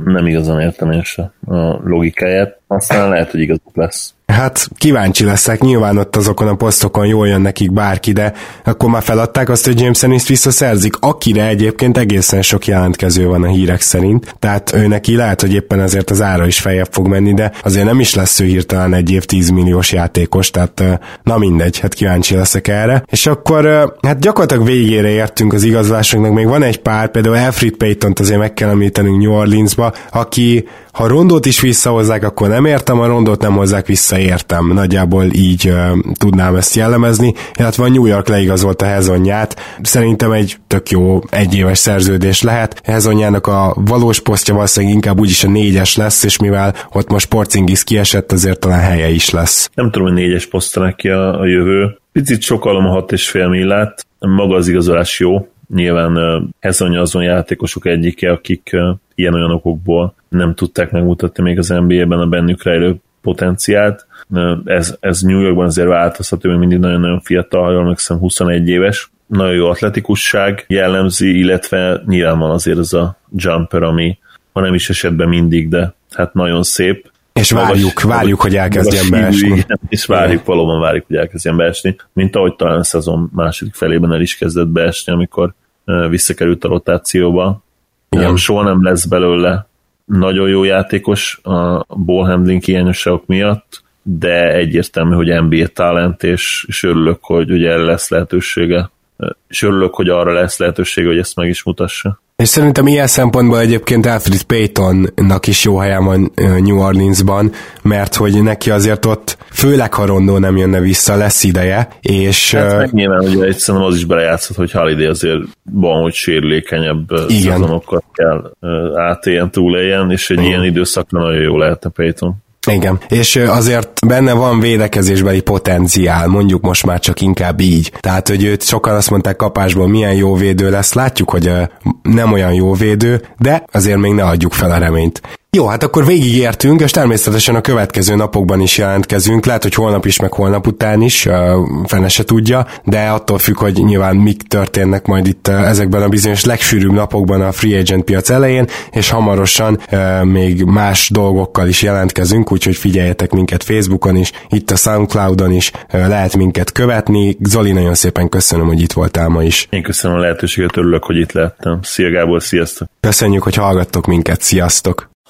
nem 0.04 0.26
igazán 0.26 0.60
értem 0.60 0.90
én 0.90 1.02
se 1.02 1.32
a 1.46 1.80
logikáját. 1.84 2.60
Aztán 2.66 3.08
lehet, 3.08 3.30
hogy 3.30 3.40
igazuk 3.40 3.70
lesz. 3.74 4.14
Hát 4.26 4.68
kíváncsi 4.76 5.24
leszek, 5.24 5.60
nyilván 5.60 5.98
ott 5.98 6.16
azokon 6.16 6.48
a 6.48 6.54
posztokon 6.54 7.06
jól 7.06 7.28
jön 7.28 7.40
nekik 7.40 7.72
bárki, 7.72 8.12
de 8.12 8.32
akkor 8.64 8.90
már 8.90 9.02
feladták 9.02 9.48
azt, 9.48 9.64
hogy 9.64 9.80
James 9.80 10.02
Ennis 10.02 10.28
visszaszerzik, 10.28 10.94
akire 11.00 11.46
egyébként 11.46 11.98
egészen 11.98 12.42
sok 12.42 12.66
jelentkező 12.66 13.26
van 13.26 13.42
a 13.42 13.46
hírek 13.52 13.80
szerint, 13.80 14.34
tehát 14.38 14.74
ő 14.74 14.86
neki 14.86 15.16
lehet, 15.16 15.40
hogy 15.40 15.52
éppen 15.52 15.80
ezért 15.80 16.10
az 16.10 16.22
ára 16.22 16.46
is 16.46 16.60
feljebb 16.60 16.88
fog 16.90 17.06
menni, 17.06 17.34
de 17.34 17.52
azért 17.62 17.84
nem 17.84 18.00
is 18.00 18.14
lesz 18.14 18.40
ő 18.40 18.44
hirtelen 18.44 18.94
egy 18.94 19.10
év 19.10 19.24
10 19.24 19.50
milliós 19.50 19.92
játékos, 19.92 20.50
tehát 20.50 21.00
na 21.22 21.38
mindegy, 21.38 21.78
hát 21.78 21.94
kíváncsi 21.94 22.34
leszek 22.34 22.68
erre. 22.68 23.04
És 23.10 23.26
akkor 23.26 23.94
hát 24.02 24.18
gyakorlatilag 24.18 24.66
végére 24.66 25.08
értünk 25.08 25.52
az 25.52 25.62
igazolásoknak, 25.62 26.32
még 26.32 26.46
van 26.46 26.62
egy 26.62 26.80
pár, 26.80 27.10
például 27.10 27.36
Alfred 27.36 27.76
Payton-t 27.76 28.20
azért 28.20 28.38
meg 28.38 28.54
kell 28.54 28.68
említenünk 28.68 29.22
New 29.22 29.32
Orleansba, 29.32 29.92
aki 30.10 30.64
ha 30.92 31.06
rondót 31.06 31.46
is 31.46 31.60
visszahozzák, 31.60 32.24
akkor 32.24 32.48
nem 32.48 32.64
értem, 32.64 33.00
a 33.00 33.06
rondót 33.06 33.40
nem 33.40 33.56
hozzák 33.56 33.86
vissza, 33.86 34.18
értem. 34.18 34.72
Nagyjából 34.72 35.24
így 35.32 35.68
uh, 35.68 35.98
tudnám 36.18 36.56
ezt 36.56 36.74
jellemezni, 36.74 37.34
illetve 37.58 37.84
a 37.84 37.88
New 37.88 38.06
York 38.06 38.28
leigazolta 38.28 38.84
Hezonját. 38.84 39.60
Szerintem 39.82 40.32
egy 40.32 40.56
tök 40.66 40.90
jó 40.90 41.20
egyéves 41.30 41.78
szerződés 41.78 42.42
lehet. 42.42 42.80
Hezonjának 42.84 43.41
a 43.46 43.74
valós 43.76 44.20
posztja 44.20 44.54
valószínűleg 44.54 44.94
inkább 44.94 45.18
úgyis 45.18 45.44
a 45.44 45.48
négyes 45.48 45.96
lesz, 45.96 46.24
és 46.24 46.38
mivel 46.38 46.74
ott 46.92 47.10
most 47.10 47.28
Porcingis 47.28 47.84
kiesett, 47.84 48.32
azért 48.32 48.60
talán 48.60 48.80
helye 48.80 49.08
is 49.08 49.30
lesz. 49.30 49.70
Nem 49.74 49.90
tudom, 49.90 50.06
hogy 50.06 50.16
négyes 50.16 50.46
posztra 50.46 50.84
neki 50.84 51.08
a, 51.08 51.40
a 51.40 51.46
jövő. 51.46 51.98
Picit 52.12 52.42
sokalom 52.42 52.86
a 52.86 52.90
hat 52.90 53.12
és 53.12 53.30
fél 53.30 53.48
millát. 53.48 54.06
Maga 54.18 54.56
az 54.56 54.68
igazolás 54.68 55.20
jó, 55.20 55.48
nyilván 55.74 56.18
Hezonja 56.60 57.00
azon 57.00 57.22
játékosok 57.22 57.86
egyike, 57.86 58.30
akik 58.30 58.70
ilyen-olyan 59.14 59.50
okokból 59.50 60.14
nem 60.28 60.54
tudták 60.54 60.90
megmutatni 60.90 61.42
még 61.42 61.58
az 61.58 61.68
NBA-ben 61.68 62.18
a 62.18 62.26
bennük 62.26 62.62
rejlő 62.62 62.96
potenciált. 63.22 64.06
Ez, 64.64 64.96
ez 65.00 65.20
New 65.20 65.40
Yorkban 65.40 65.66
azért 65.66 65.88
változhat, 65.88 66.44
ő 66.44 66.48
még 66.48 66.58
mindig 66.58 66.78
nagyon-nagyon 66.78 67.20
fiatal, 67.20 67.72
jól 67.72 67.84
megszem 67.84 68.18
21 68.18 68.68
éves. 68.68 69.10
Nagyon 69.32 69.54
jó 69.54 69.68
atletikusság 69.68 70.64
jellemzi, 70.68 71.38
illetve 71.38 72.02
nyilván 72.06 72.38
van 72.38 72.50
azért 72.50 72.78
az 72.78 72.94
a 72.94 73.16
jumper, 73.36 73.82
ami 73.82 74.18
ha 74.52 74.60
nem 74.60 74.74
is 74.74 74.90
esetben 74.90 75.28
mindig, 75.28 75.68
de 75.68 75.94
hát 76.10 76.34
nagyon 76.34 76.62
szép. 76.62 77.10
És 77.32 77.50
várjuk, 77.50 77.86
magas, 77.86 78.02
várjuk, 78.02 78.40
hogy 78.40 78.56
elkezdjen 78.56 79.10
beesni. 79.10 79.64
És 79.88 80.06
várjuk, 80.06 80.44
valóban 80.44 80.80
várjuk, 80.80 81.06
hogy 81.06 81.16
elkezdjen 81.16 81.56
beesni. 81.56 81.96
Mint 82.12 82.36
ahogy 82.36 82.56
talán 82.56 82.78
a 82.78 82.84
szezon 82.84 83.30
második 83.34 83.74
felében 83.74 84.12
el 84.12 84.20
is 84.20 84.36
kezdett 84.36 84.68
beesni, 84.68 85.12
amikor 85.12 85.54
visszakerült 86.08 86.64
a 86.64 86.68
rotációba. 86.68 87.62
Igen. 88.08 88.36
Soha 88.36 88.62
nem 88.62 88.84
lesz 88.84 89.04
belőle 89.04 89.66
nagyon 90.04 90.48
jó 90.48 90.64
játékos 90.64 91.40
a 91.42 91.84
ball 91.88 92.26
handling 92.26 92.62
hiányosságok 92.62 93.26
miatt, 93.26 93.82
de 94.02 94.52
egyértelmű, 94.52 95.14
hogy 95.14 95.42
NBA 95.42 95.66
talent, 95.66 96.22
és, 96.22 96.64
és 96.68 96.82
örülök, 96.82 97.18
hogy 97.20 97.50
ugye 97.50 97.76
lesz 97.76 98.08
lehetősége, 98.08 98.90
és 99.48 99.62
örülök, 99.62 99.94
hogy 99.94 100.08
arra 100.08 100.32
lesz 100.32 100.58
lehetősége, 100.58 101.06
hogy 101.06 101.18
ezt 101.18 101.36
meg 101.36 101.48
is 101.48 101.62
mutassa. 101.62 102.20
És 102.36 102.48
szerintem 102.48 102.86
ilyen 102.86 103.06
szempontból 103.06 103.58
egyébként 103.58 104.06
Alfred 104.06 104.42
Paytonnak 104.42 105.46
is 105.46 105.64
jó 105.64 105.76
helyen 105.76 106.04
van 106.04 106.32
New 106.36 106.78
Orleansban, 106.78 107.52
mert 107.82 108.14
hogy 108.14 108.42
neki 108.42 108.70
azért 108.70 109.06
ott, 109.06 109.36
főleg 109.50 109.94
ha 109.94 110.06
Rondó 110.06 110.38
nem 110.38 110.56
jönne 110.56 110.80
vissza, 110.80 111.16
lesz 111.16 111.44
ideje, 111.44 111.88
és... 112.00 112.54
Hát 112.54 112.76
meg 112.76 112.92
nyilván, 112.92 113.28
hogy 113.28 113.42
egyszerűen 113.42 113.84
az 113.84 113.96
is 113.96 114.04
belejátszott, 114.04 114.56
hogy 114.56 114.70
Holiday 114.72 115.06
azért 115.06 115.40
van, 115.72 116.02
hogy 116.02 116.12
sérülékenyebb 116.12 117.10
Igen. 117.10 117.52
szezonokat 117.52 118.04
kell 118.12 118.52
átéljen, 118.94 119.50
túléljen, 119.50 120.10
és 120.10 120.30
egy 120.30 120.38
Igen. 120.38 120.48
ilyen 120.48 120.64
időszakra 120.64 121.20
nagyon 121.20 121.42
jó 121.42 121.58
lehetne 121.58 121.90
Payton. 121.90 122.34
Igen, 122.70 123.00
és 123.08 123.36
azért 123.36 124.06
benne 124.06 124.32
van 124.32 124.60
védekezésbeli 124.60 125.40
potenciál, 125.40 126.26
mondjuk 126.26 126.62
most 126.62 126.86
már 126.86 127.00
csak 127.00 127.20
inkább 127.20 127.60
így. 127.60 127.92
Tehát, 128.00 128.28
hogy 128.28 128.44
őt 128.44 128.62
sokan 128.62 128.94
azt 128.94 129.10
mondták 129.10 129.36
kapásból, 129.36 129.88
milyen 129.88 130.14
jó 130.14 130.34
védő 130.34 130.70
lesz, 130.70 130.92
látjuk, 130.92 131.30
hogy 131.30 131.52
nem 132.02 132.32
olyan 132.32 132.52
jó 132.52 132.74
védő, 132.74 133.22
de 133.38 133.64
azért 133.72 133.98
még 133.98 134.12
ne 134.12 134.24
adjuk 134.24 134.52
fel 134.52 134.70
a 134.70 134.78
reményt. 134.78 135.20
Jó, 135.56 135.66
hát 135.66 135.82
akkor 135.82 136.06
végigértünk, 136.06 136.80
és 136.80 136.90
természetesen 136.90 137.54
a 137.54 137.60
következő 137.60 138.14
napokban 138.14 138.60
is 138.60 138.78
jelentkezünk. 138.78 139.46
Lehet, 139.46 139.62
hogy 139.62 139.74
holnap 139.74 140.06
is, 140.06 140.20
meg 140.20 140.32
holnap 140.32 140.66
után 140.66 141.02
is, 141.02 141.28
fene 141.84 142.08
se 142.08 142.24
tudja, 142.24 142.66
de 142.84 143.08
attól 143.08 143.38
függ, 143.38 143.58
hogy 143.58 143.72
nyilván 143.84 144.16
mik 144.16 144.42
történnek 144.42 145.06
majd 145.06 145.26
itt 145.26 145.48
ezekben 145.48 146.02
a 146.02 146.08
bizonyos 146.08 146.44
legsűrűbb 146.44 146.92
napokban 146.92 147.40
a 147.40 147.52
free 147.52 147.78
agent 147.78 148.04
piac 148.04 148.30
elején, 148.30 148.66
és 148.90 149.10
hamarosan 149.10 149.80
még 150.22 150.64
más 150.64 151.10
dolgokkal 151.10 151.68
is 151.68 151.82
jelentkezünk, 151.82 152.52
úgyhogy 152.52 152.76
figyeljetek 152.76 153.30
minket 153.30 153.62
Facebookon 153.62 154.16
is, 154.16 154.32
itt 154.48 154.70
a 154.70 154.76
Soundcloudon 154.76 155.52
is, 155.52 155.70
lehet 155.90 156.36
minket 156.36 156.72
követni. 156.72 157.36
Zoli, 157.40 157.72
nagyon 157.72 157.94
szépen 157.94 158.28
köszönöm, 158.28 158.66
hogy 158.66 158.80
itt 158.80 158.92
voltál 158.92 159.28
ma 159.28 159.42
is. 159.42 159.66
Én 159.70 159.82
köszönöm 159.82 160.16
a 160.16 160.20
lehetőséget, 160.20 160.76
örülök, 160.76 161.04
hogy 161.04 161.16
itt 161.16 161.32
lettem. 161.32 161.78
Szia 161.82 162.10
Gábor, 162.10 162.42
sziasztok! 162.42 162.88
Köszönjük, 163.00 163.42
hogy 163.42 163.54
hallgattok 163.54 164.06
minket, 164.06 164.42
sziasztok! 164.42 165.11